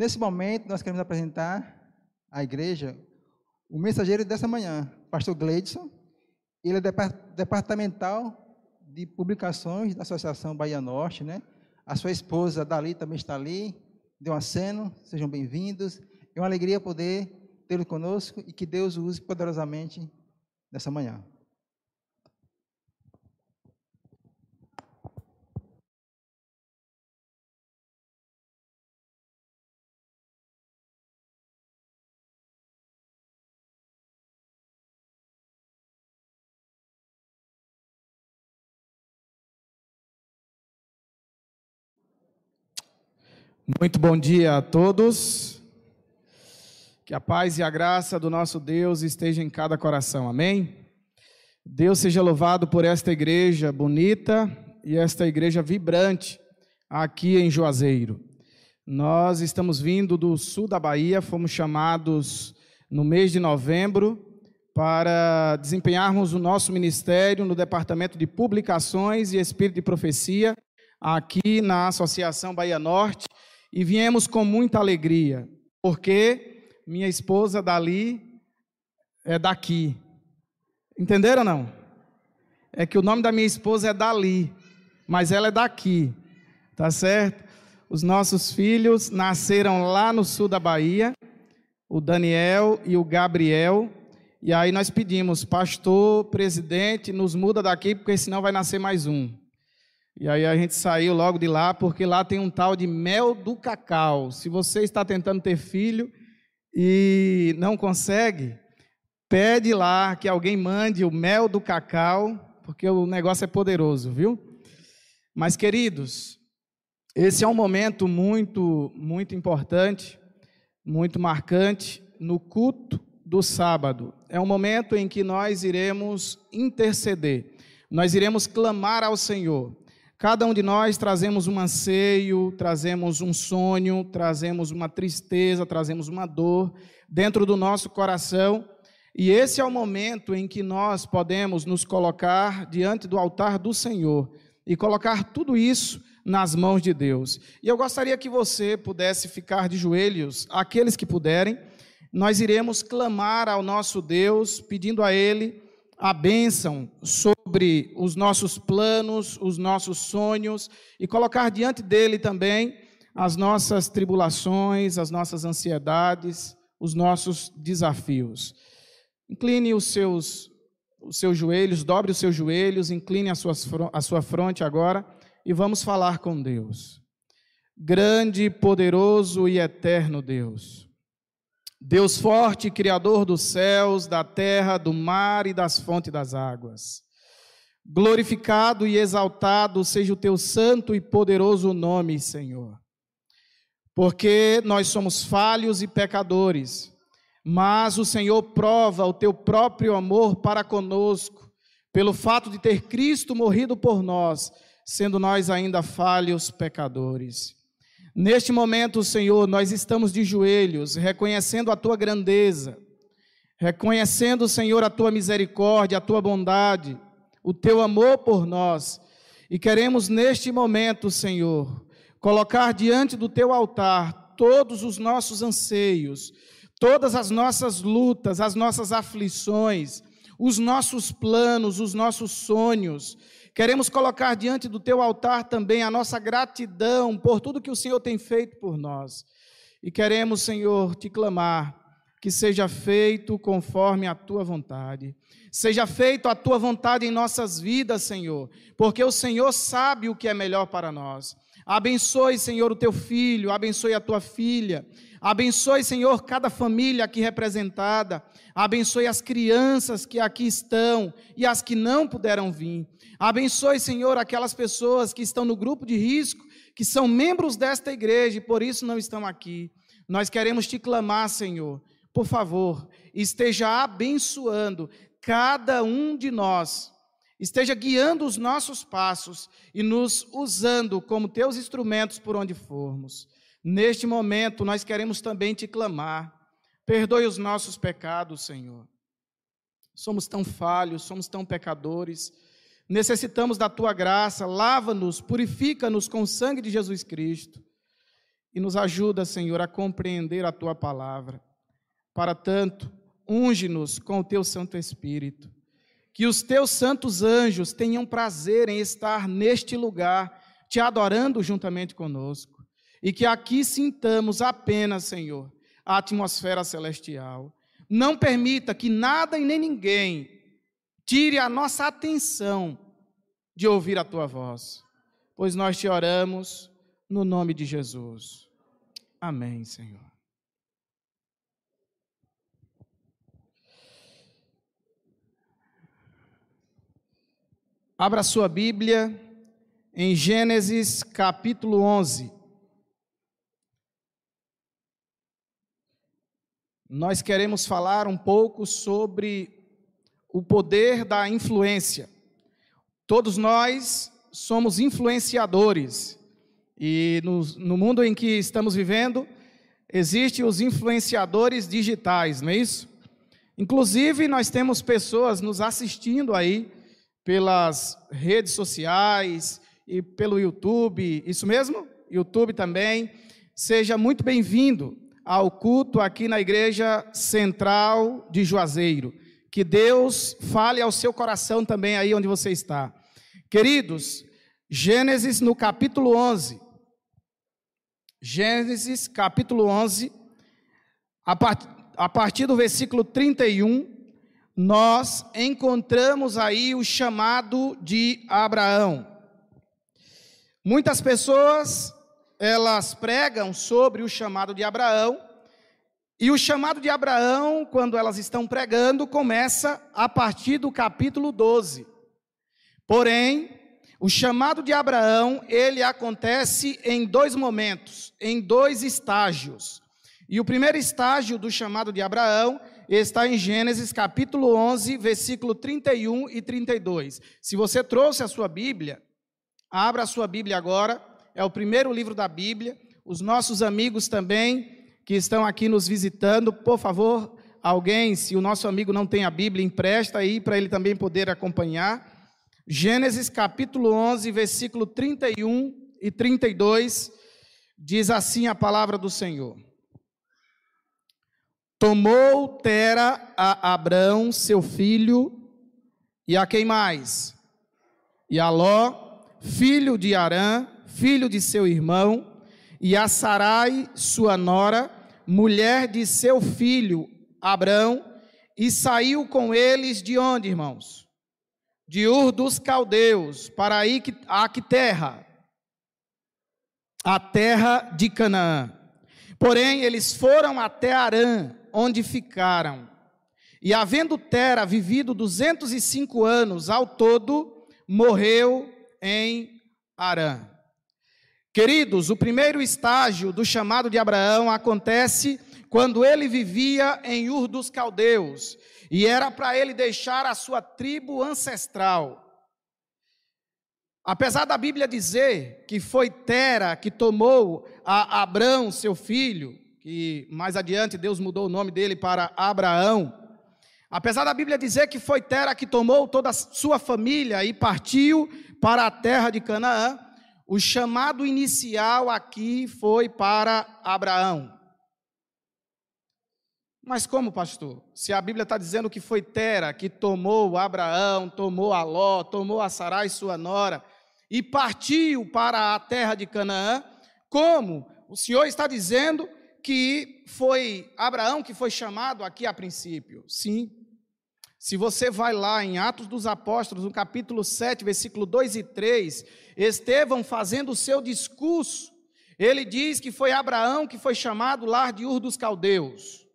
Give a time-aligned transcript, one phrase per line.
[0.00, 1.94] Nesse momento, nós queremos apresentar
[2.30, 2.98] à igreja
[3.68, 5.90] o mensageiro dessa manhã, pastor Gleidson.
[6.64, 6.80] Ele é
[7.36, 8.34] departamental
[8.80, 11.42] de publicações da Associação Bahia Norte, né?
[11.84, 13.74] A sua esposa Dali também está ali,
[14.18, 16.00] deu um aceno, sejam bem-vindos.
[16.34, 17.26] É uma alegria poder
[17.68, 20.10] tê-lo conosco e que Deus o use poderosamente
[20.72, 21.22] nessa manhã.
[43.78, 45.62] Muito bom dia a todos.
[47.04, 50.28] Que a paz e a graça do nosso Deus esteja em cada coração.
[50.28, 50.76] Amém?
[51.64, 54.50] Deus seja louvado por esta igreja bonita
[54.82, 56.40] e esta igreja vibrante
[56.88, 58.18] aqui em Juazeiro.
[58.86, 62.54] Nós estamos vindo do sul da Bahia, fomos chamados
[62.90, 64.18] no mês de novembro
[64.74, 70.56] para desempenharmos o nosso ministério no Departamento de Publicações e Espírito de Profecia,
[71.00, 73.26] aqui na Associação Bahia Norte
[73.72, 75.48] e viemos com muita alegria,
[75.80, 78.20] porque minha esposa Dali
[79.24, 79.96] é daqui.
[80.98, 81.72] Entenderam não?
[82.72, 84.52] É que o nome da minha esposa é Dali,
[85.06, 86.12] mas ela é daqui.
[86.74, 87.44] Tá certo?
[87.88, 91.12] Os nossos filhos nasceram lá no sul da Bahia,
[91.88, 93.90] o Daniel e o Gabriel.
[94.42, 99.30] E aí nós pedimos, pastor, presidente, nos muda daqui, porque senão vai nascer mais um.
[100.18, 103.34] E aí a gente saiu logo de lá, porque lá tem um tal de mel
[103.34, 104.30] do cacau.
[104.30, 106.10] Se você está tentando ter filho
[106.74, 108.54] e não consegue,
[109.28, 114.38] pede lá que alguém mande o mel do cacau, porque o negócio é poderoso, viu?
[115.34, 116.38] Mas queridos,
[117.14, 120.18] esse é um momento muito, muito importante,
[120.84, 124.12] muito marcante no culto do sábado.
[124.28, 127.56] É um momento em que nós iremos interceder,
[127.90, 129.74] nós iremos clamar ao Senhor.
[130.20, 136.26] Cada um de nós trazemos um anseio, trazemos um sonho, trazemos uma tristeza, trazemos uma
[136.26, 136.74] dor
[137.08, 138.68] dentro do nosso coração.
[139.16, 143.72] E esse é o momento em que nós podemos nos colocar diante do altar do
[143.72, 144.30] Senhor
[144.66, 147.40] e colocar tudo isso nas mãos de Deus.
[147.62, 151.58] E eu gostaria que você pudesse ficar de joelhos, aqueles que puderem.
[152.12, 155.62] Nós iremos clamar ao nosso Deus, pedindo a Ele
[156.00, 162.74] a bênção sobre os nossos planos, os nossos sonhos e colocar diante dele também
[163.14, 168.54] as nossas tribulações, as nossas ansiedades, os nossos desafios.
[169.28, 170.50] Incline os seus,
[171.02, 175.04] os seus joelhos, dobre os seus joelhos, incline a, suas, a sua fronte agora
[175.44, 177.02] e vamos falar com Deus.
[177.76, 180.89] Grande, poderoso e eterno Deus.
[181.80, 187.02] Deus forte, Criador dos céus, da terra, do mar e das fontes das águas.
[187.86, 192.78] Glorificado e exaltado seja o teu santo e poderoso nome, Senhor.
[193.94, 196.92] Porque nós somos falhos e pecadores,
[197.42, 201.50] mas o Senhor prova o teu próprio amor para conosco,
[201.92, 204.52] pelo fato de ter Cristo morrido por nós,
[204.84, 207.59] sendo nós ainda falhos pecadores.
[208.14, 212.76] Neste momento, Senhor, nós estamos de joelhos, reconhecendo a tua grandeza,
[213.56, 216.98] reconhecendo, Senhor, a tua misericórdia, a tua bondade,
[217.42, 219.00] o teu amor por nós.
[219.48, 221.84] E queremos neste momento, Senhor,
[222.18, 226.32] colocar diante do teu altar todos os nossos anseios,
[226.80, 230.02] todas as nossas lutas, as nossas aflições,
[230.38, 233.18] os nossos planos, os nossos sonhos,
[233.60, 238.00] Queremos colocar diante do teu altar também a nossa gratidão por tudo que o Senhor
[238.00, 239.22] tem feito por nós.
[239.82, 241.78] E queremos, Senhor, te clamar
[242.22, 245.14] que seja feito conforme a tua vontade.
[245.52, 250.26] Seja feito a tua vontade em nossas vidas, Senhor, porque o Senhor sabe o que
[250.26, 251.36] é melhor para nós.
[251.66, 254.86] Abençoe, Senhor, o teu filho, abençoe a tua filha.
[255.20, 258.22] Abençoe, Senhor, cada família aqui representada.
[258.54, 262.88] Abençoe as crianças que aqui estão e as que não puderam vir.
[263.18, 266.42] Abençoe, Senhor, aquelas pessoas que estão no grupo de risco,
[266.74, 269.70] que são membros desta igreja e por isso não estão aqui.
[270.08, 271.82] Nós queremos te clamar, Senhor,
[272.14, 274.88] por favor, esteja abençoando
[275.20, 276.90] cada um de nós,
[277.38, 283.28] esteja guiando os nossos passos e nos usando como teus instrumentos por onde formos.
[283.62, 286.34] Neste momento, nós queremos também te clamar.
[286.86, 288.86] Perdoe os nossos pecados, Senhor.
[289.94, 292.32] Somos tão falhos, somos tão pecadores.
[292.88, 297.62] Necessitamos da tua graça, lava-nos, purifica-nos com o sangue de Jesus Cristo.
[298.52, 301.40] e nos ajuda, Senhor, a compreender a tua palavra.
[302.12, 302.90] Para tanto,
[303.28, 305.48] unge-nos com o teu Santo Espírito.
[306.12, 312.59] Que os teus santos anjos tenham prazer em estar neste lugar, te adorando juntamente conosco.
[313.02, 315.50] E que aqui sintamos apenas, Senhor,
[315.84, 317.54] a atmosfera celestial.
[317.88, 320.30] Não permita que nada e nem ninguém
[321.04, 322.78] tire a nossa atenção
[323.56, 324.84] de ouvir a tua voz,
[325.36, 326.70] pois nós te oramos
[327.08, 328.48] no nome de Jesus.
[329.20, 330.10] Amém, Senhor.
[337.98, 339.14] Abra sua Bíblia
[339.92, 342.39] em Gênesis capítulo 11.
[346.92, 349.48] Nós queremos falar um pouco sobre
[350.28, 352.10] o poder da influência.
[353.06, 356.18] Todos nós somos influenciadores.
[356.76, 359.24] E no, no mundo em que estamos vivendo,
[359.92, 362.88] existem os influenciadores digitais, não é isso?
[363.56, 366.72] Inclusive, nós temos pessoas nos assistindo aí
[367.22, 371.86] pelas redes sociais e pelo YouTube, isso mesmo?
[372.10, 373.12] YouTube também.
[373.54, 379.14] Seja muito bem-vindo ao culto aqui na Igreja Central de Juazeiro.
[379.50, 382.92] Que Deus fale ao seu coração também aí onde você está.
[383.50, 384.24] Queridos,
[384.68, 386.60] Gênesis no capítulo 11.
[388.22, 390.12] Gênesis capítulo 11,
[391.24, 391.66] a, part,
[391.96, 393.88] a partir do versículo 31,
[394.54, 399.06] nós encontramos aí o chamado de Abraão.
[400.62, 401.94] Muitas pessoas,
[402.40, 405.20] elas pregam sobre o chamado de Abraão,
[406.18, 411.86] e o chamado de Abraão, quando elas estão pregando, começa a partir do capítulo 12.
[412.86, 413.58] Porém,
[413.98, 419.82] o chamado de Abraão, ele acontece em dois momentos, em dois estágios.
[420.28, 426.28] E o primeiro estágio do chamado de Abraão está em Gênesis capítulo 11, versículo 31
[426.28, 427.20] e 32.
[427.40, 429.02] Se você trouxe a sua Bíblia,
[429.70, 432.78] abra a sua Bíblia agora, é o primeiro livro da Bíblia.
[433.04, 438.68] Os nossos amigos também que estão aqui nos visitando, por favor, alguém, se o nosso
[438.68, 442.06] amigo não tem a Bíblia, empresta aí para ele também poder acompanhar.
[442.66, 447.10] Gênesis capítulo 11, versículo 31 e 32,
[447.78, 449.56] diz assim a palavra do Senhor.
[451.78, 455.32] Tomou Tera a Abrão, seu filho,
[456.28, 457.34] e a quem mais?
[458.30, 462.42] E a Ló, filho de Arã, filho de seu irmão,
[462.80, 464.90] e a Sarai, sua nora,
[465.26, 467.08] mulher de seu filho
[467.40, 468.04] Abrão,
[468.56, 471.00] e saiu com eles de onde, irmãos?
[471.90, 473.80] de Ur dos Caldeus, para
[474.28, 475.26] a que terra?
[477.02, 478.72] A terra de Canaã.
[479.40, 482.88] Porém, eles foram até Arã, onde ficaram.
[483.60, 488.72] E havendo Tera vivido 205 anos ao todo, morreu
[489.02, 489.60] em
[489.96, 490.48] Arã.
[491.52, 497.68] Queridos, o primeiro estágio do chamado de Abraão acontece quando ele vivia em Ur dos
[497.68, 498.56] Caldeus
[498.88, 502.24] e era para ele deixar a sua tribo ancestral.
[504.04, 510.54] Apesar da Bíblia dizer que foi Tera que tomou a Abrão, seu filho, que mais
[510.54, 513.12] adiante Deus mudou o nome dele para Abraão.
[513.90, 518.28] Apesar da Bíblia dizer que foi Tera que tomou toda a sua família e partiu
[518.60, 519.98] para a terra de Canaã,
[520.50, 524.52] o chamado inicial aqui foi para Abraão.
[526.84, 527.80] Mas como, pastor?
[527.94, 532.60] Se a Bíblia está dizendo que foi Tera que tomou Abraão, tomou a Ló, tomou
[532.60, 533.80] a Sarai, sua nora,
[534.28, 536.82] e partiu para a terra de Canaã,
[537.28, 539.28] como o Senhor está dizendo
[539.62, 543.24] que foi Abraão que foi chamado aqui a princípio?
[543.28, 543.79] Sim.
[544.62, 549.24] Se você vai lá em Atos dos Apóstolos, no capítulo 7, versículo 2 e 3,
[549.56, 551.90] Estevão fazendo o seu discurso,
[552.38, 556.26] ele diz que foi Abraão que foi chamado lar de Ur dos Caldeus.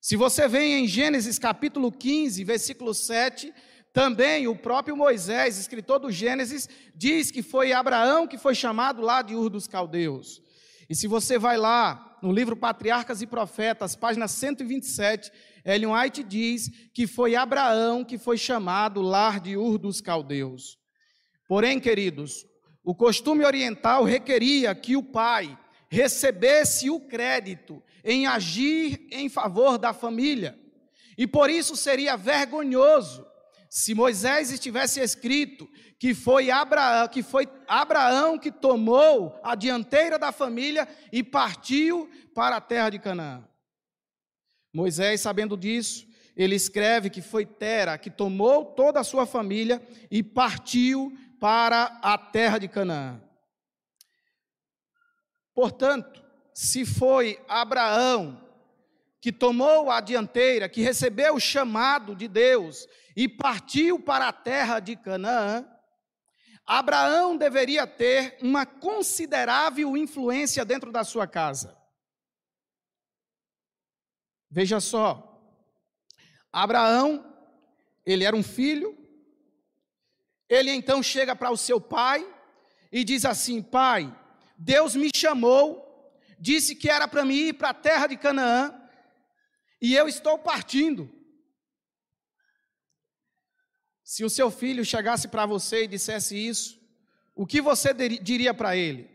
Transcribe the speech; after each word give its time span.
Se 0.00 0.14
você 0.14 0.46
vem 0.46 0.84
em 0.84 0.86
Gênesis 0.86 1.36
capítulo 1.36 1.90
15, 1.90 2.44
versículo 2.44 2.94
7, 2.94 3.52
também 3.92 4.46
o 4.46 4.54
próprio 4.54 4.96
Moisés, 4.96 5.58
escritor 5.58 5.98
do 5.98 6.12
Gênesis, 6.12 6.68
diz 6.94 7.32
que 7.32 7.42
foi 7.42 7.72
Abraão 7.72 8.24
que 8.24 8.38
foi 8.38 8.54
chamado 8.54 9.02
lá 9.02 9.20
de 9.20 9.34
Ur 9.34 9.50
dos 9.50 9.66
Caldeus. 9.66 10.40
E 10.88 10.94
se 10.94 11.08
você 11.08 11.40
vai 11.40 11.56
lá 11.56 12.18
no 12.22 12.32
livro 12.32 12.54
Patriarcas 12.54 13.20
e 13.20 13.26
Profetas, 13.26 13.96
página 13.96 14.28
127, 14.28 15.32
Ellen 15.64 15.92
White 15.92 16.22
diz 16.22 16.70
que 16.92 17.06
foi 17.06 17.36
Abraão 17.36 18.04
que 18.04 18.18
foi 18.18 18.36
chamado 18.36 19.00
lar 19.00 19.40
de 19.40 19.56
Ur 19.56 19.78
dos 19.78 20.00
Caldeus. 20.00 20.78
Porém, 21.48 21.78
queridos, 21.78 22.46
o 22.84 22.94
costume 22.94 23.44
oriental 23.44 24.04
requeria 24.04 24.74
que 24.74 24.96
o 24.96 25.02
pai 25.02 25.56
recebesse 25.88 26.88
o 26.88 26.98
crédito 26.98 27.82
em 28.02 28.26
agir 28.26 29.06
em 29.10 29.28
favor 29.28 29.78
da 29.78 29.92
família. 29.92 30.58
E 31.16 31.26
por 31.26 31.50
isso 31.50 31.76
seria 31.76 32.16
vergonhoso 32.16 33.26
Se 33.68 33.94
Moisés 33.94 34.50
estivesse 34.50 35.00
escrito 35.00 35.68
que 35.98 36.14
foi 36.14 36.50
Abraão, 36.50 37.08
que 37.08 37.22
foi 37.22 37.48
Abraão 37.68 38.38
que 38.38 38.50
tomou 38.50 39.38
a 39.42 39.54
dianteira 39.54 40.18
da 40.18 40.32
família 40.32 40.88
e 41.12 41.22
partiu 41.22 42.10
para 42.34 42.56
a 42.56 42.60
terra 42.60 42.90
de 42.90 42.98
Canaã. 42.98 43.44
Moisés, 44.72 45.20
sabendo 45.20 45.56
disso, 45.56 46.06
ele 46.36 46.54
escreve 46.54 47.10
que 47.10 47.20
foi 47.20 47.44
Tera 47.44 47.98
que 47.98 48.10
tomou 48.10 48.64
toda 48.64 49.00
a 49.00 49.04
sua 49.04 49.26
família 49.26 49.82
e 50.10 50.22
partiu 50.22 51.12
para 51.38 51.98
a 52.02 52.16
terra 52.16 52.58
de 52.58 52.68
Canaã. 52.68 53.20
Portanto, 55.54 56.22
se 56.54 56.86
foi 56.86 57.38
Abraão 57.48 58.40
que 59.20 59.30
tomou 59.30 59.90
a 59.90 60.00
dianteira, 60.00 60.68
que 60.68 60.82
recebeu 60.82 61.34
o 61.34 61.40
chamado 61.40 62.16
de 62.16 62.26
Deus 62.26 62.88
e 63.14 63.28
partiu 63.28 64.00
para 64.00 64.28
a 64.28 64.32
terra 64.32 64.80
de 64.80 64.96
Canaã, 64.96 65.64
Abraão 66.66 67.36
deveria 67.36 67.86
ter 67.86 68.38
uma 68.42 68.64
considerável 68.64 69.96
influência 69.96 70.64
dentro 70.64 70.90
da 70.90 71.04
sua 71.04 71.26
casa. 71.26 71.76
Veja 74.54 74.80
só, 74.80 75.42
Abraão, 76.52 77.24
ele 78.04 78.22
era 78.22 78.36
um 78.36 78.42
filho, 78.42 78.94
ele 80.46 80.70
então 80.70 81.02
chega 81.02 81.34
para 81.34 81.50
o 81.50 81.56
seu 81.56 81.80
pai 81.80 82.22
e 82.92 83.02
diz 83.02 83.24
assim: 83.24 83.62
Pai, 83.62 84.14
Deus 84.58 84.94
me 84.94 85.08
chamou, 85.16 86.14
disse 86.38 86.76
que 86.76 86.90
era 86.90 87.08
para 87.08 87.24
mim 87.24 87.46
ir 87.46 87.52
para 87.54 87.70
a 87.70 87.74
terra 87.74 88.06
de 88.06 88.18
Canaã, 88.18 88.78
e 89.80 89.94
eu 89.94 90.06
estou 90.06 90.38
partindo. 90.38 91.10
Se 94.04 94.22
o 94.22 94.28
seu 94.28 94.50
filho 94.50 94.84
chegasse 94.84 95.28
para 95.28 95.46
você 95.46 95.84
e 95.84 95.88
dissesse 95.88 96.36
isso, 96.36 96.78
o 97.34 97.46
que 97.46 97.62
você 97.62 97.94
diria 97.94 98.52
para 98.52 98.76
ele? 98.76 99.10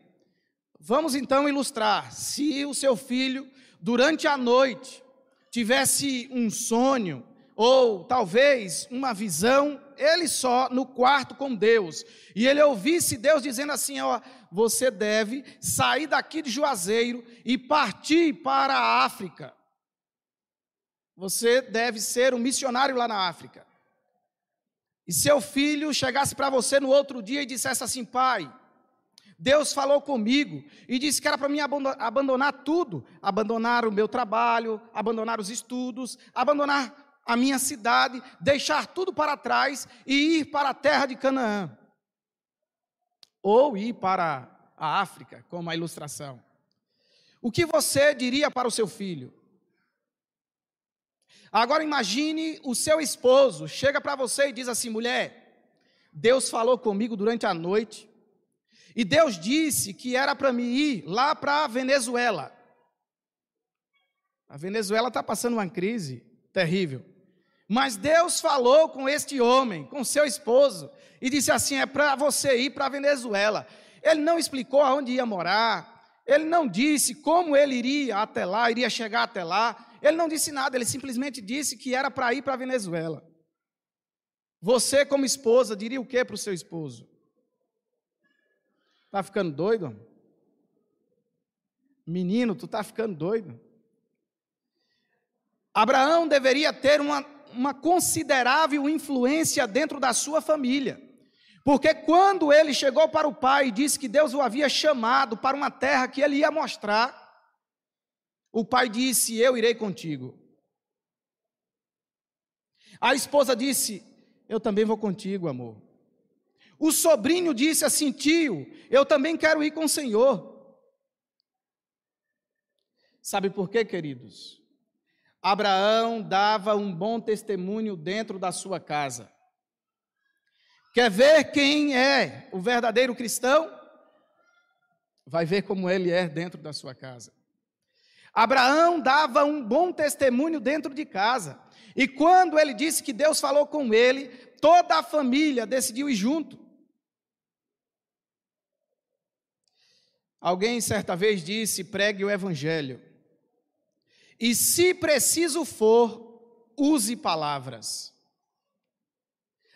Vamos 0.80 1.14
então 1.14 1.48
ilustrar. 1.48 2.12
Se 2.12 2.66
o 2.66 2.74
seu 2.74 2.98
filho, 2.98 3.48
durante 3.80 4.26
a 4.26 4.36
noite, 4.36 5.04
tivesse 5.52 6.30
um 6.32 6.50
sonho, 6.50 7.26
ou 7.56 8.04
talvez 8.04 8.88
uma 8.92 9.14
visão, 9.14 9.82
ele 9.98 10.28
só 10.28 10.70
no 10.70 10.86
quarto 10.86 11.34
com 11.34 11.56
Deus, 11.56 12.04
e 12.36 12.48
ele 12.48 12.62
ouvisse 12.62 13.18
Deus 13.18 13.42
dizendo 13.42 13.72
assim: 13.72 14.00
Ó, 14.00 14.22
você 14.52 14.92
deve 14.92 15.44
sair 15.60 16.08
daqui 16.08 16.42
de 16.42 16.52
Juazeiro 16.52 17.24
e 17.44 17.58
partir 17.58 18.34
para 18.34 18.76
a 18.76 19.04
África. 19.04 19.54
Você 21.16 21.62
deve 21.62 22.00
ser 22.00 22.34
um 22.36 22.40
missionário 22.40 22.96
lá 22.96 23.08
na 23.08 23.28
África. 23.28 23.66
E 25.08 25.12
seu 25.12 25.42
filho 25.42 25.92
chegasse 25.94 26.36
para 26.36 26.50
você 26.50 26.80
no 26.80 26.90
outro 26.90 27.24
dia 27.24 27.42
e 27.42 27.46
dissesse 27.46 27.84
assim: 27.84 28.06
Pai, 28.06 28.52
Deus 29.40 29.72
falou 29.72 30.02
comigo 30.02 30.64
e 30.88 30.98
disse 30.98 31.22
que 31.22 31.28
era 31.28 31.38
para 31.38 31.50
mim 31.50 31.60
abandonar 31.60 32.64
tudo, 32.64 33.06
abandonar 33.22 33.86
o 33.86 33.92
meu 33.92 34.08
trabalho, 34.08 34.82
abandonar 34.94 35.40
os 35.40 35.50
estudos, 35.50 36.18
abandonar 36.34 37.22
a 37.24 37.36
minha 37.38 37.60
cidade, 37.60 38.24
deixar 38.40 38.88
tudo 38.88 39.14
para 39.14 39.38
trás 39.38 39.88
e 40.08 40.40
ir 40.40 40.46
para 40.46 40.70
a 40.70 40.74
terra 40.74 41.06
de 41.06 41.16
Canaã. 41.16 41.78
Ou 43.44 43.78
ir 43.78 43.94
para 43.94 44.50
a 44.76 45.02
África, 45.02 45.46
como 45.50 45.70
a 45.70 45.76
ilustração. 45.76 46.42
O 47.42 47.52
que 47.52 47.66
você 47.66 48.16
diria 48.16 48.50
para 48.50 48.68
o 48.68 48.72
seu 48.72 48.88
filho? 48.88 49.32
Agora 51.52 51.84
imagine 51.84 52.60
o 52.64 52.74
seu 52.74 53.00
esposo 53.00 53.68
chega 53.68 54.02
para 54.02 54.16
você 54.16 54.50
e 54.50 54.54
diz 54.54 54.68
assim: 54.68 54.90
mulher, 54.90 55.70
Deus 56.12 56.50
falou 56.50 56.78
comigo 56.78 57.16
durante 57.16 57.46
a 57.46 57.54
noite, 57.54 58.07
e 58.98 59.06
Deus 59.06 59.40
disse 59.40 59.94
que 59.94 60.16
era 60.16 60.36
para 60.36 60.52
me 60.52 60.64
ir 60.64 61.04
lá 61.06 61.36
para 61.36 61.66
a 61.66 61.68
Venezuela. 61.68 62.52
A 64.50 64.58
Venezuela 64.58 65.10
está 65.10 65.22
passando 65.22 65.54
uma 65.54 65.70
crise 65.70 66.26
terrível. 66.52 67.06
Mas 67.70 67.96
Deus 67.96 68.42
falou 68.42 68.90
com 68.90 69.08
este 69.08 69.40
homem, 69.40 69.86
com 69.86 70.04
seu 70.04 70.26
esposo, 70.26 70.90
e 71.22 71.30
disse 71.30 71.52
assim: 71.52 71.76
é 71.76 71.86
para 71.86 72.16
você 72.16 72.58
ir 72.58 72.72
para 72.72 72.88
a 72.88 72.90
Venezuela. 72.90 73.68
Ele 74.02 74.22
não 74.22 74.40
explicou 74.40 74.82
aonde 74.82 75.12
ia 75.12 75.28
morar, 75.28 76.04
ele 76.26 76.46
não 76.46 76.68
disse 76.68 77.14
como 77.14 77.56
ele 77.56 77.76
iria 77.76 78.18
até 78.18 78.46
lá, 78.46 78.72
iria 78.72 78.90
chegar 78.90 79.24
até 79.24 79.44
lá, 79.44 79.92
ele 80.02 80.18
não 80.18 80.28
disse 80.28 80.52
nada, 80.52 80.76
ele 80.76 80.86
simplesmente 80.86 81.40
disse 81.40 81.78
que 81.78 81.94
era 81.94 82.10
para 82.10 82.34
ir 82.34 82.42
para 82.42 82.56
a 82.56 82.58
Venezuela. 82.58 83.24
Você, 84.60 85.06
como 85.06 85.24
esposa, 85.24 85.76
diria 85.76 86.02
o 86.02 86.06
que 86.06 86.26
para 86.26 86.34
o 86.34 86.38
seu 86.38 86.52
esposo? 86.52 87.08
Está 89.18 89.24
ficando 89.24 89.52
doido? 89.52 90.00
Menino, 92.06 92.54
tu 92.54 92.66
está 92.66 92.84
ficando 92.84 93.16
doido? 93.16 93.60
Abraão 95.74 96.28
deveria 96.28 96.72
ter 96.72 97.02
uma, 97.02 97.26
uma 97.52 97.74
considerável 97.74 98.88
influência 98.88 99.66
dentro 99.66 100.00
da 100.00 100.14
sua 100.14 100.40
família. 100.40 101.02
Porque 101.66 101.96
quando 101.96 102.54
ele 102.54 102.76
chegou 102.76 103.10
para 103.10 103.28
o 103.28 103.34
pai 103.34 103.70
e 103.70 103.72
disse 103.72 103.98
que 103.98 104.08
Deus 104.08 104.36
o 104.36 104.42
havia 104.42 104.70
chamado 104.70 105.36
para 105.36 105.58
uma 105.58 105.72
terra 105.72 106.08
que 106.08 106.22
ele 106.22 106.36
ia 106.36 106.52
mostrar, 106.52 107.42
o 108.52 108.64
pai 108.64 108.88
disse: 108.88 109.36
Eu 109.40 109.58
irei 109.58 109.74
contigo. 109.74 110.38
A 113.02 113.16
esposa 113.16 113.56
disse: 113.56 114.04
Eu 114.48 114.60
também 114.60 114.86
vou 114.86 114.96
contigo, 114.96 115.48
amor. 115.48 115.87
O 116.80 116.92
sobrinho 116.92 117.54
disse 117.54 117.84
assim: 117.84 118.12
Tio, 118.12 118.68
eu 118.90 119.06
também 119.06 119.36
quero 119.36 119.64
ir 119.64 119.72
com 119.72 119.86
o 119.86 119.90
Senhor. 119.90 120.56
Sabe 123.22 123.50
por 123.50 123.70
quê, 123.70 123.84
queridos? 123.84 124.62
Abraão 125.42 126.22
dava 126.22 126.76
um 126.76 126.94
bom 126.94 127.20
testemunho 127.20 127.96
dentro 127.96 128.40
da 128.40 128.52
sua 128.52 128.80
casa. 128.80 129.32
Quer 130.94 131.12
ver 131.12 131.52
quem 131.52 131.96
é 131.96 132.50
o 132.52 132.60
verdadeiro 132.60 133.16
cristão? 133.16 133.72
Vai 135.26 135.46
ver 135.46 135.64
como 135.64 135.90
ele 135.90 136.10
é 136.10 136.28
dentro 136.28 136.62
da 136.62 136.74
sua 136.74 136.96
casa. 136.96 137.34
Abraão 138.34 139.00
dava 139.00 139.44
um 139.44 139.64
bom 139.64 139.92
testemunho 139.92 140.60
dentro 140.60 140.94
de 140.94 141.06
casa. 141.06 141.60
E 141.96 142.08
quando 142.08 142.60
ele 142.60 142.74
disse 142.74 143.02
que 143.02 143.12
Deus 143.12 143.40
falou 143.40 143.68
com 143.68 143.94
ele, 143.94 144.28
toda 144.62 145.00
a 145.00 145.04
família 145.04 145.66
decidiu 145.66 146.10
ir 146.10 146.16
junto. 146.16 146.67
Alguém 150.40 150.80
certa 150.82 151.16
vez 151.16 151.44
disse: 151.44 151.84
pregue 151.84 152.24
o 152.24 152.30
evangelho. 152.30 153.02
E 154.40 154.54
se 154.54 154.94
preciso 154.94 155.66
for, 155.66 156.72
use 156.78 157.16
palavras. 157.16 158.14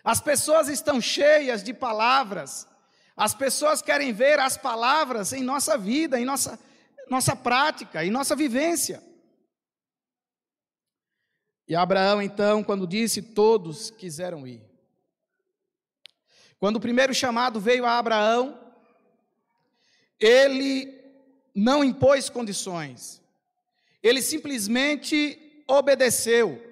As 0.04 0.22
pessoas 0.22 0.68
estão 0.68 1.02
cheias 1.02 1.64
de 1.64 1.74
palavras. 1.74 2.68
As 3.16 3.34
pessoas 3.34 3.82
querem 3.82 4.14
ver 4.14 4.40
as 4.40 4.58
palavras 4.58 5.34
em 5.34 5.44
nossa 5.44 5.78
vida, 5.78 6.20
em 6.20 6.26
nossa 6.26 6.60
nossa 7.12 7.36
prática 7.36 8.06
e 8.06 8.10
nossa 8.10 8.38
vivência. 8.38 9.04
E 11.68 11.76
Abraão, 11.76 12.22
então, 12.22 12.64
quando 12.64 12.88
disse, 12.88 13.22
todos 13.22 13.92
quiseram 13.92 14.48
ir. 14.48 14.64
Quando 16.58 16.78
o 16.78 16.82
primeiro 16.82 17.14
chamado 17.14 17.60
veio 17.60 17.86
a 17.86 17.98
Abraão, 17.98 18.58
ele 20.22 21.02
não 21.54 21.84
impôs 21.84 22.30
condições, 22.30 23.22
ele 24.02 24.22
simplesmente 24.22 25.64
obedeceu. 25.68 26.70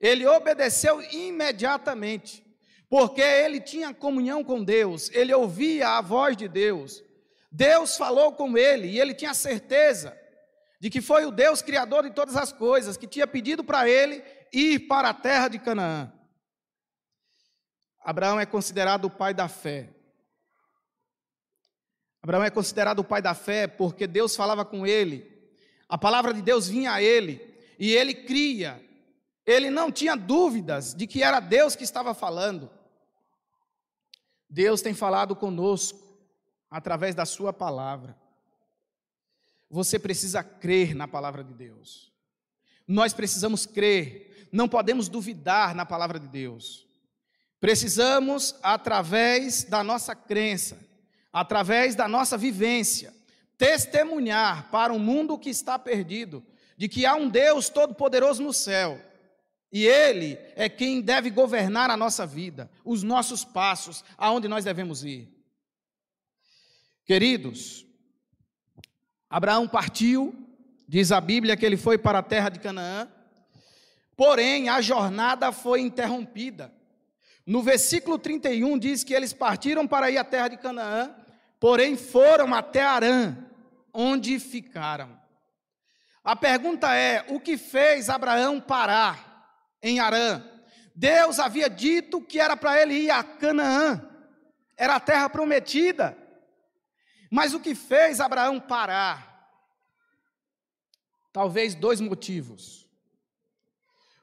Ele 0.00 0.26
obedeceu 0.26 1.00
imediatamente, 1.12 2.44
porque 2.90 3.22
ele 3.22 3.60
tinha 3.60 3.94
comunhão 3.94 4.44
com 4.44 4.62
Deus, 4.62 5.10
ele 5.12 5.32
ouvia 5.32 5.90
a 5.90 6.00
voz 6.00 6.36
de 6.36 6.46
Deus, 6.46 7.02
Deus 7.50 7.96
falou 7.96 8.32
com 8.32 8.58
ele 8.58 8.88
e 8.88 9.00
ele 9.00 9.14
tinha 9.14 9.32
certeza 9.32 10.18
de 10.80 10.90
que 10.90 11.00
foi 11.00 11.24
o 11.24 11.30
Deus 11.30 11.62
criador 11.62 12.02
de 12.02 12.10
todas 12.10 12.36
as 12.36 12.52
coisas 12.52 12.96
que 12.96 13.06
tinha 13.06 13.26
pedido 13.26 13.64
para 13.64 13.88
ele 13.88 14.22
ir 14.52 14.80
para 14.80 15.10
a 15.10 15.14
terra 15.14 15.48
de 15.48 15.58
Canaã. 15.58 16.12
Abraão 18.04 18.38
é 18.38 18.44
considerado 18.44 19.06
o 19.06 19.10
pai 19.10 19.32
da 19.32 19.48
fé. 19.48 19.93
Abraão 22.24 22.42
é 22.42 22.48
considerado 22.48 23.00
o 23.00 23.04
pai 23.04 23.20
da 23.20 23.34
fé 23.34 23.66
porque 23.66 24.06
Deus 24.06 24.34
falava 24.34 24.64
com 24.64 24.86
ele, 24.86 25.30
a 25.86 25.98
palavra 25.98 26.32
de 26.32 26.40
Deus 26.40 26.66
vinha 26.66 26.94
a 26.94 27.02
ele 27.02 27.54
e 27.78 27.92
ele 27.92 28.14
cria. 28.14 28.82
Ele 29.44 29.68
não 29.68 29.92
tinha 29.92 30.16
dúvidas 30.16 30.94
de 30.94 31.06
que 31.06 31.22
era 31.22 31.38
Deus 31.38 31.76
que 31.76 31.84
estava 31.84 32.14
falando. 32.14 32.70
Deus 34.48 34.80
tem 34.80 34.94
falado 34.94 35.36
conosco 35.36 36.00
através 36.70 37.14
da 37.14 37.26
Sua 37.26 37.52
palavra. 37.52 38.16
Você 39.68 39.98
precisa 39.98 40.42
crer 40.42 40.94
na 40.94 41.06
palavra 41.06 41.44
de 41.44 41.52
Deus. 41.52 42.10
Nós 42.88 43.12
precisamos 43.12 43.66
crer, 43.66 44.48
não 44.50 44.66
podemos 44.66 45.10
duvidar 45.10 45.74
na 45.74 45.84
palavra 45.84 46.18
de 46.18 46.28
Deus. 46.28 46.88
Precisamos, 47.60 48.58
através 48.62 49.64
da 49.64 49.84
nossa 49.84 50.14
crença, 50.14 50.93
através 51.34 51.96
da 51.96 52.06
nossa 52.06 52.38
vivência, 52.38 53.12
testemunhar 53.58 54.70
para 54.70 54.92
um 54.92 55.00
mundo 55.00 55.36
que 55.36 55.50
está 55.50 55.76
perdido 55.76 56.44
de 56.76 56.88
que 56.88 57.04
há 57.04 57.16
um 57.16 57.28
Deus 57.28 57.68
todo-poderoso 57.68 58.40
no 58.40 58.52
céu. 58.52 59.00
E 59.72 59.84
Ele 59.84 60.38
é 60.54 60.68
quem 60.68 61.00
deve 61.00 61.30
governar 61.30 61.90
a 61.90 61.96
nossa 61.96 62.24
vida, 62.24 62.70
os 62.84 63.02
nossos 63.02 63.44
passos, 63.44 64.04
aonde 64.16 64.46
nós 64.46 64.64
devemos 64.64 65.02
ir. 65.04 65.28
Queridos, 67.04 67.84
Abraão 69.28 69.66
partiu, 69.66 70.32
diz 70.86 71.10
a 71.10 71.20
Bíblia 71.20 71.56
que 71.56 71.66
ele 71.66 71.76
foi 71.76 71.98
para 71.98 72.20
a 72.20 72.22
terra 72.22 72.48
de 72.48 72.60
Canaã, 72.60 73.08
porém 74.16 74.68
a 74.68 74.80
jornada 74.80 75.50
foi 75.50 75.80
interrompida. 75.80 76.72
No 77.44 77.60
versículo 77.60 78.18
31 78.18 78.78
diz 78.78 79.02
que 79.02 79.12
eles 79.12 79.32
partiram 79.32 79.86
para 79.86 80.10
ir 80.10 80.16
à 80.16 80.24
terra 80.24 80.48
de 80.48 80.56
Canaã, 80.56 81.14
porém 81.64 81.96
foram 81.96 82.52
até 82.52 82.82
Arã, 82.82 83.38
onde 83.90 84.38
ficaram. 84.38 85.18
A 86.22 86.36
pergunta 86.36 86.94
é: 86.94 87.24
o 87.30 87.40
que 87.40 87.56
fez 87.56 88.10
Abraão 88.10 88.60
parar 88.60 89.64
em 89.82 89.98
Arã? 89.98 90.44
Deus 90.94 91.38
havia 91.38 91.70
dito 91.70 92.20
que 92.20 92.38
era 92.38 92.54
para 92.54 92.82
ele 92.82 92.92
ir 92.92 93.10
a 93.10 93.24
Canaã, 93.24 94.06
era 94.76 94.96
a 94.96 95.00
terra 95.00 95.30
prometida. 95.30 96.14
Mas 97.30 97.54
o 97.54 97.60
que 97.60 97.74
fez 97.74 98.20
Abraão 98.20 98.60
parar? 98.60 99.48
Talvez 101.32 101.74
dois 101.74 101.98
motivos. 101.98 102.86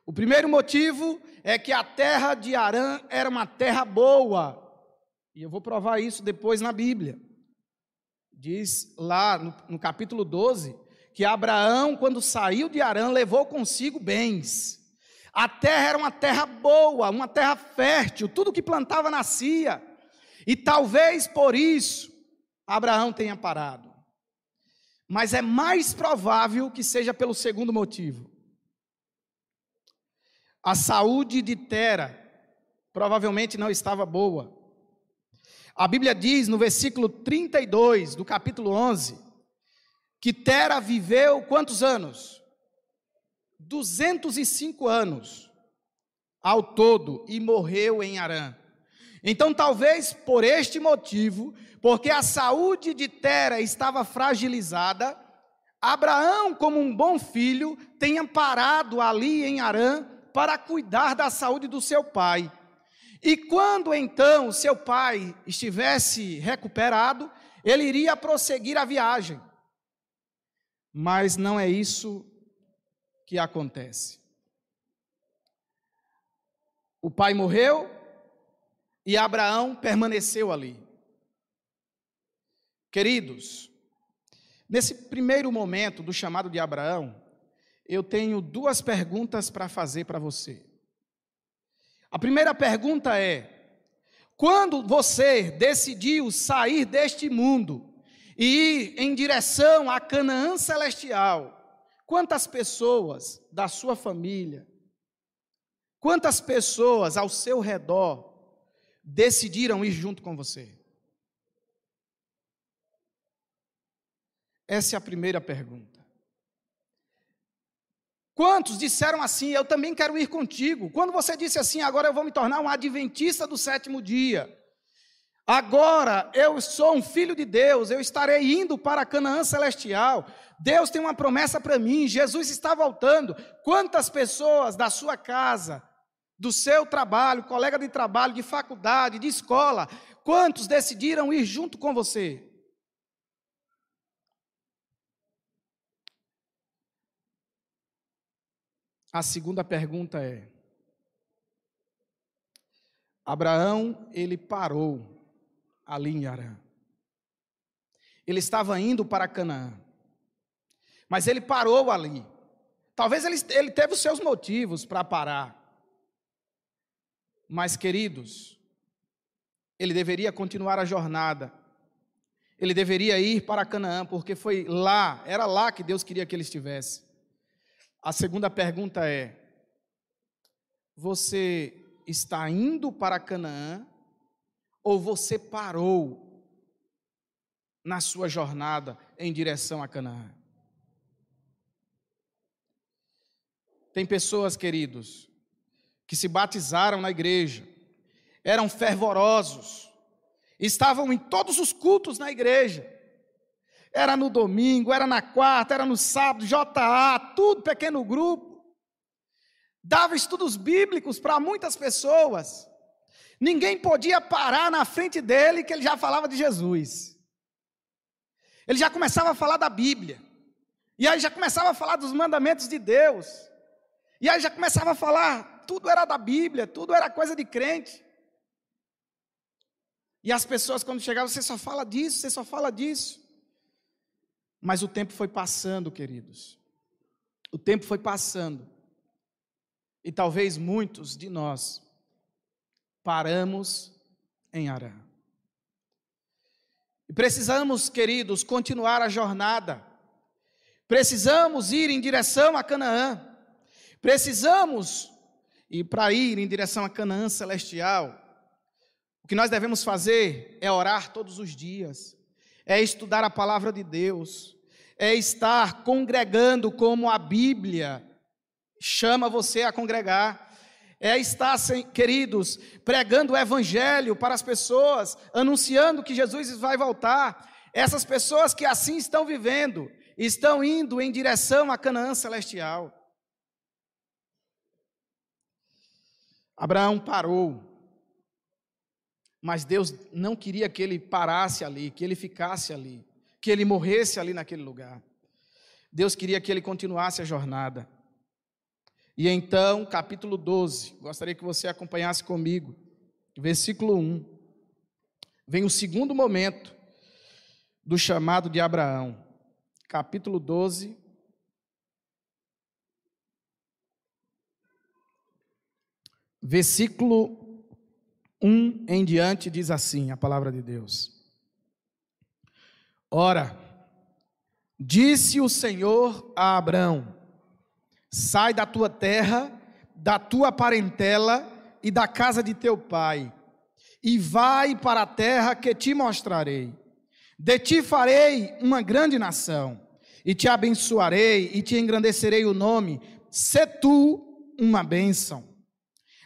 O 0.06 0.14
primeiro 0.14 0.48
motivo 0.48 1.20
é 1.44 1.58
que 1.58 1.72
a 1.72 1.84
terra 1.84 2.36
de 2.36 2.54
Arã 2.54 3.02
era 3.10 3.28
uma 3.28 3.48
terra 3.48 3.84
boa. 3.84 4.62
E 5.34 5.42
eu 5.42 5.50
vou 5.50 5.60
provar 5.60 6.00
isso 6.00 6.22
depois 6.22 6.62
na 6.62 6.72
Bíblia. 6.72 7.31
Diz 8.42 8.92
lá 8.98 9.38
no, 9.38 9.56
no 9.70 9.78
capítulo 9.78 10.26
12 10.26 10.76
que 11.14 11.24
Abraão, 11.24 11.96
quando 11.96 12.20
saiu 12.20 12.68
de 12.68 12.82
Arã, 12.82 13.10
levou 13.10 13.46
consigo 13.46 14.00
bens. 14.00 14.80
A 15.32 15.48
terra 15.48 15.90
era 15.90 15.98
uma 15.98 16.10
terra 16.10 16.48
boa, 16.48 17.12
uma 17.12 17.28
terra 17.28 17.56
fértil, 17.56 18.28
tudo 18.28 18.52
que 18.52 18.64
plantava 18.64 19.12
nascia. 19.12 19.80
E 20.48 20.56
talvez 20.56 21.28
por 21.28 21.54
isso 21.54 22.12
Abraão 22.66 23.14
tenha 23.14 23.38
parado. 23.38 23.94
Mas 25.08 25.36
é 25.36 25.42
mais 25.44 25.94
provável 25.94 26.72
que 26.72 26.84
seja 26.84 27.14
pelo 27.14 27.36
segundo 27.36 27.72
motivo. 27.72 28.28
A 30.64 30.74
saúde 30.74 31.44
de 31.44 31.56
Tera 31.56 32.20
provavelmente 32.92 33.56
não 33.56 33.70
estava 33.70 34.04
boa. 34.04 34.61
A 35.76 35.88
Bíblia 35.88 36.14
diz 36.14 36.48
no 36.48 36.58
versículo 36.58 37.08
32 37.08 38.16
do 38.16 38.26
capítulo 38.26 38.72
11 38.72 39.18
que 40.20 40.32
Tera 40.32 40.80
viveu 40.80 41.42
quantos 41.42 41.82
anos? 41.82 42.42
205 43.60 44.88
anos 44.88 45.50
ao 46.44 46.62
todo 46.62 47.26
e 47.28 47.40
morreu 47.40 48.04
em 48.04 48.20
Arã. 48.20 48.56
Então, 49.24 49.54
talvez 49.54 50.14
por 50.14 50.44
este 50.44 50.80
motivo, 50.80 51.54
porque 51.82 52.10
a 52.10 52.22
saúde 52.22 52.94
de 52.94 53.08
Tera 53.08 53.62
estava 53.62 54.04
fragilizada, 54.04 55.18
Abraão, 55.80 56.54
como 56.54 56.80
um 56.80 56.96
bom 56.96 57.18
filho, 57.18 57.76
tenha 57.98 58.28
parado 58.28 59.02
ali 59.02 59.44
em 59.44 59.60
Arã 59.60 60.06
para 60.34 60.58
cuidar 60.58 61.16
da 61.16 61.30
saúde 61.30 61.68
do 61.68 61.82
seu 61.82 62.04
pai. 62.04 62.52
E 63.24 63.38
quando 63.38 63.94
então 63.94 64.52
seu 64.52 64.76
pai 64.76 65.36
estivesse 65.46 66.40
recuperado, 66.40 67.32
ele 67.64 67.84
iria 67.84 68.18
prosseguir 68.18 68.78
a 68.78 68.86
viagem. 68.86 69.40
Mas 70.92 71.38
não 71.38 71.60
é 71.60 71.70
isso 71.70 72.26
que 73.28 73.38
acontece. 73.38 74.20
O 77.02 77.10
pai 77.10 77.34
morreu 77.34 77.90
e 79.06 79.16
Abraão 79.16 79.76
permaneceu 79.76 80.52
ali. 80.52 80.78
Queridos, 82.92 83.72
nesse 84.68 84.94
primeiro 84.94 85.52
momento 85.52 86.04
do 86.04 86.12
chamado 86.12 86.50
de 86.50 86.60
Abraão, 86.60 87.16
eu 87.88 88.04
tenho 88.04 88.42
duas 88.42 88.82
perguntas 88.82 89.50
para 89.50 89.70
fazer 89.70 90.06
para 90.06 90.20
você. 90.20 90.71
A 92.12 92.20
primeira 92.20 92.54
pergunta 92.54 93.18
é: 93.18 93.80
quando 94.36 94.86
você 94.86 95.50
decidiu 95.50 96.30
sair 96.30 96.84
deste 96.84 97.30
mundo 97.30 97.92
e 98.38 98.46
ir 98.46 99.00
em 99.00 99.16
direção 99.16 99.90
à 99.90 100.00
Canaã 100.00 100.58
celestial, 100.58 101.58
quantas 102.06 102.46
pessoas 102.46 103.42
da 103.50 103.70
sua 103.70 103.96
família, 103.96 104.68
quantas 106.00 106.42
pessoas 106.42 107.16
ao 107.16 107.30
seu 107.30 107.62
redor 107.62 108.30
decidiram 109.02 109.86
ir 109.86 109.92
junto 109.92 110.22
com 110.22 110.36
você? 110.36 110.78
Essa 114.68 114.96
é 114.96 114.98
a 114.98 115.02
primeira 115.02 115.40
pergunta. 115.40 115.91
Quantos 118.42 118.80
disseram 118.80 119.22
assim, 119.22 119.52
eu 119.52 119.64
também 119.64 119.94
quero 119.94 120.18
ir 120.18 120.26
contigo? 120.26 120.90
Quando 120.90 121.14
você 121.14 121.38
disse 121.38 121.60
assim, 121.60 121.84
agora 121.84 122.08
eu 122.08 122.14
vou 122.14 122.24
me 122.24 122.32
tornar 122.32 122.60
um 122.60 122.68
adventista 122.68 123.46
do 123.46 123.56
sétimo 123.56 124.02
dia. 124.02 124.52
Agora 125.46 126.28
eu 126.34 126.60
sou 126.60 126.96
um 126.96 127.04
filho 127.04 127.36
de 127.36 127.46
Deus, 127.46 127.92
eu 127.92 128.02
estarei 128.02 128.60
indo 128.60 128.80
para 128.80 129.06
Canaã 129.06 129.44
celestial. 129.44 130.26
Deus 130.60 130.90
tem 130.90 131.00
uma 131.00 131.14
promessa 131.14 131.62
para 131.62 131.78
mim, 131.78 132.08
Jesus 132.08 132.50
está 132.50 132.74
voltando. 132.74 133.36
Quantas 133.64 134.10
pessoas 134.10 134.76
da 134.76 134.90
sua 134.90 135.16
casa, 135.16 135.84
do 136.36 136.52
seu 136.52 136.84
trabalho, 136.84 137.44
colega 137.44 137.78
de 137.78 137.90
trabalho, 137.90 138.34
de 138.34 138.42
faculdade, 138.42 139.20
de 139.20 139.28
escola, 139.28 139.88
quantos 140.24 140.66
decidiram 140.66 141.32
ir 141.32 141.46
junto 141.46 141.78
com 141.78 141.94
você? 141.94 142.51
A 149.12 149.22
segunda 149.22 149.64
pergunta 149.64 150.24
é: 150.24 150.48
Abraão, 153.26 154.08
ele 154.14 154.38
parou 154.38 155.06
ali 155.86 156.12
em 156.12 156.26
Arã. 156.26 156.56
Ele 158.26 158.40
estava 158.40 158.80
indo 158.80 159.04
para 159.04 159.28
Canaã. 159.28 159.74
Mas 161.10 161.28
ele 161.28 161.42
parou 161.42 161.92
ali. 161.92 162.26
Talvez 162.96 163.26
ele, 163.26 163.36
ele 163.50 163.72
teve 163.72 163.94
os 163.94 164.00
seus 164.00 164.20
motivos 164.20 164.86
para 164.86 165.04
parar. 165.04 165.58
Mas, 167.50 167.76
queridos, 167.76 168.58
ele 169.78 169.94
deveria 169.94 170.32
continuar 170.32 170.80
a 170.80 170.86
jornada. 170.86 171.52
Ele 172.58 172.74
deveria 172.74 173.20
ir 173.20 173.42
para 173.42 173.66
Canaã, 173.66 174.06
porque 174.06 174.36
foi 174.36 174.64
lá, 174.64 175.22
era 175.26 175.46
lá 175.46 175.72
que 175.72 175.84
Deus 175.84 176.04
queria 176.04 176.26
que 176.26 176.34
ele 176.34 176.44
estivesse. 176.44 177.04
A 178.02 178.12
segunda 178.12 178.50
pergunta 178.50 179.08
é: 179.08 179.38
Você 180.96 181.74
está 182.08 182.50
indo 182.50 182.92
para 182.92 183.20
Canaã 183.20 183.86
ou 184.84 185.00
você 185.00 185.38
parou 185.38 186.28
na 187.84 188.02
sua 188.02 188.28
jornada 188.28 188.98
em 189.18 189.32
direção 189.32 189.84
a 189.84 189.88
Canaã? 189.88 190.34
Tem 193.94 194.06
pessoas, 194.06 194.56
queridos, 194.56 195.30
que 196.08 196.16
se 196.16 196.28
batizaram 196.28 197.02
na 197.02 197.12
igreja, 197.12 197.68
eram 198.44 198.68
fervorosos, 198.68 199.92
estavam 200.60 201.12
em 201.12 201.18
todos 201.18 201.60
os 201.60 201.72
cultos 201.72 202.18
na 202.18 202.32
igreja. 202.32 203.01
Era 203.94 204.16
no 204.16 204.30
domingo, 204.30 204.94
era 204.94 205.06
na 205.06 205.22
quarta, 205.22 205.74
era 205.74 205.86
no 205.86 205.98
sábado, 205.98 206.46
JA, 206.46 207.20
tudo 207.36 207.62
pequeno 207.62 208.04
grupo. 208.04 208.64
Dava 209.84 210.16
estudos 210.16 210.56
bíblicos 210.56 211.20
para 211.20 211.40
muitas 211.40 211.76
pessoas. 211.76 212.68
Ninguém 213.40 213.78
podia 213.78 214.22
parar 214.22 214.70
na 214.70 214.86
frente 214.86 215.20
dele 215.20 215.64
que 215.64 215.74
ele 215.74 215.82
já 215.82 215.98
falava 215.98 216.28
de 216.28 216.38
Jesus. 216.38 217.18
Ele 218.68 218.78
já 218.78 218.90
começava 218.90 219.32
a 219.32 219.36
falar 219.36 219.58
da 219.58 219.70
Bíblia. 219.70 220.22
E 220.98 221.08
aí 221.08 221.20
já 221.20 221.32
começava 221.32 221.72
a 221.72 221.74
falar 221.74 221.96
dos 221.96 222.14
mandamentos 222.14 222.68
de 222.68 222.78
Deus. 222.78 223.28
E 224.22 224.30
aí 224.30 224.40
já 224.40 224.52
começava 224.52 224.92
a 224.92 224.96
falar, 224.96 225.66
tudo 225.66 225.90
era 225.90 226.06
da 226.06 226.18
Bíblia, 226.18 226.68
tudo 226.68 226.94
era 226.94 227.10
coisa 227.10 227.36
de 227.36 227.44
crente. 227.44 228.06
E 230.24 230.32
as 230.32 230.46
pessoas, 230.46 230.84
quando 230.84 231.02
chegavam, 231.02 231.28
você 231.28 231.42
só 231.42 231.58
fala 231.58 231.84
disso, 231.84 232.20
você 232.20 232.30
só 232.30 232.44
fala 232.44 232.72
disso. 232.72 233.21
Mas 234.62 234.84
o 234.84 234.88
tempo 234.88 235.12
foi 235.12 235.28
passando, 235.28 235.92
queridos. 235.92 236.60
O 237.52 237.58
tempo 237.58 237.84
foi 237.84 237.98
passando. 237.98 238.70
E 240.04 240.12
talvez 240.12 240.58
muitos 240.58 241.18
de 241.18 241.30
nós 241.30 241.82
paramos 243.04 243.92
em 244.54 244.70
Arã. 244.70 244.94
E 247.10 247.14
precisamos, 247.14 247.90
queridos, 247.90 248.44
continuar 248.44 249.02
a 249.02 249.10
jornada. 249.10 249.86
Precisamos 250.88 251.72
ir 251.72 251.90
em 251.90 252.00
direção 252.00 252.56
a 252.56 252.64
Canaã. 252.64 253.20
Precisamos, 254.02 255.12
e 255.70 255.84
para 255.84 256.14
ir 256.14 256.38
em 256.38 256.48
direção 256.48 256.86
a 256.86 256.90
Canaã 256.90 257.30
celestial, 257.30 258.18
o 259.24 259.28
que 259.28 259.36
nós 259.36 259.50
devemos 259.50 259.84
fazer 259.84 260.58
é 260.62 260.72
orar 260.72 261.14
todos 261.14 261.38
os 261.38 261.56
dias, 261.56 262.18
é 262.72 262.82
estudar 262.82 263.24
a 263.24 263.30
palavra 263.30 263.72
de 263.72 263.84
Deus, 263.84 264.56
é 264.98 265.14
estar 265.14 265.84
congregando 265.84 266.72
como 266.72 267.10
a 267.10 267.18
Bíblia 267.18 268.04
chama 268.80 269.30
você 269.30 269.64
a 269.64 269.72
congregar 269.72 270.52
é 271.02 271.18
estar, 271.18 271.58
queridos, 271.92 272.58
pregando 272.86 273.34
o 273.34 273.38
evangelho 273.38 274.16
para 274.16 274.36
as 274.36 274.44
pessoas, 274.44 275.18
anunciando 275.34 276.04
que 276.04 276.14
Jesus 276.14 276.56
vai 276.60 276.78
voltar. 276.78 277.50
Essas 277.74 278.06
pessoas 278.06 278.54
que 278.54 278.66
assim 278.66 278.98
estão 278.98 279.26
vivendo, 279.26 279.92
estão 280.16 280.64
indo 280.64 281.02
em 281.02 281.12
direção 281.12 281.72
à 281.72 281.78
Canaã 281.78 282.14
celestial. 282.14 282.96
Abraão 286.56 287.00
parou, 287.00 287.71
mas 289.42 289.66
Deus 289.66 289.94
não 290.14 290.36
queria 290.36 290.70
que 290.70 290.84
ele 290.84 291.00
parasse 291.00 291.66
ali, 291.66 291.90
que 291.90 292.04
ele 292.04 292.16
ficasse 292.16 292.72
ali, 292.72 293.04
que 293.42 293.50
ele 293.50 293.66
morresse 293.66 294.20
ali 294.20 294.34
naquele 294.34 294.62
lugar. 294.62 295.02
Deus 295.92 296.16
queria 296.16 296.40
que 296.40 296.52
ele 296.52 296.62
continuasse 296.62 297.22
a 297.22 297.26
jornada. 297.26 297.90
E 299.18 299.28
então, 299.28 299.86
capítulo 299.86 300.38
12, 300.38 300.94
gostaria 301.02 301.36
que 301.36 301.44
você 301.44 301.68
acompanhasse 301.68 302.24
comigo, 302.24 302.76
versículo 303.38 303.98
1. 303.98 304.26
Vem 305.48 305.64
o 305.64 305.70
segundo 305.70 306.14
momento 306.14 306.74
do 307.84 307.98
chamado 307.98 308.50
de 308.50 308.60
Abraão. 308.60 309.18
Capítulo 309.88 310.40
12, 310.40 310.96
versículo 316.42 317.41
1 318.42 318.86
em 318.88 319.06
diante 319.06 319.50
diz 319.50 319.70
assim 319.70 320.12
a 320.12 320.18
palavra 320.18 320.52
de 320.52 320.62
Deus. 320.62 321.12
Ora, 323.10 323.56
disse 324.80 325.40
o 325.40 325.48
Senhor 325.48 326.34
a 326.36 326.58
Abraão: 326.58 327.16
Sai 328.10 328.54
da 328.54 328.66
tua 328.66 328.90
terra, 328.90 329.52
da 329.96 330.18
tua 330.18 330.52
parentela 330.52 331.48
e 331.84 331.92
da 331.92 332.08
casa 332.08 332.42
de 332.42 332.54
teu 332.54 332.78
pai, 332.78 333.32
e 334.02 334.18
vai 334.18 334.76
para 334.76 335.04
a 335.04 335.08
terra 335.08 335.54
que 335.54 335.76
te 335.76 335.94
mostrarei. 335.94 336.74
De 337.38 337.60
ti 337.60 337.82
farei 337.82 338.56
uma 338.62 338.82
grande 338.82 339.20
nação, 339.20 339.80
e 340.24 340.34
te 340.34 340.48
abençoarei 340.48 341.52
e 341.54 341.62
te 341.62 341.78
engrandecerei 341.78 342.46
o 342.46 342.54
nome. 342.54 343.02
Se 343.30 343.66
tu 343.68 344.32
uma 344.60 344.84
bênção. 344.84 345.51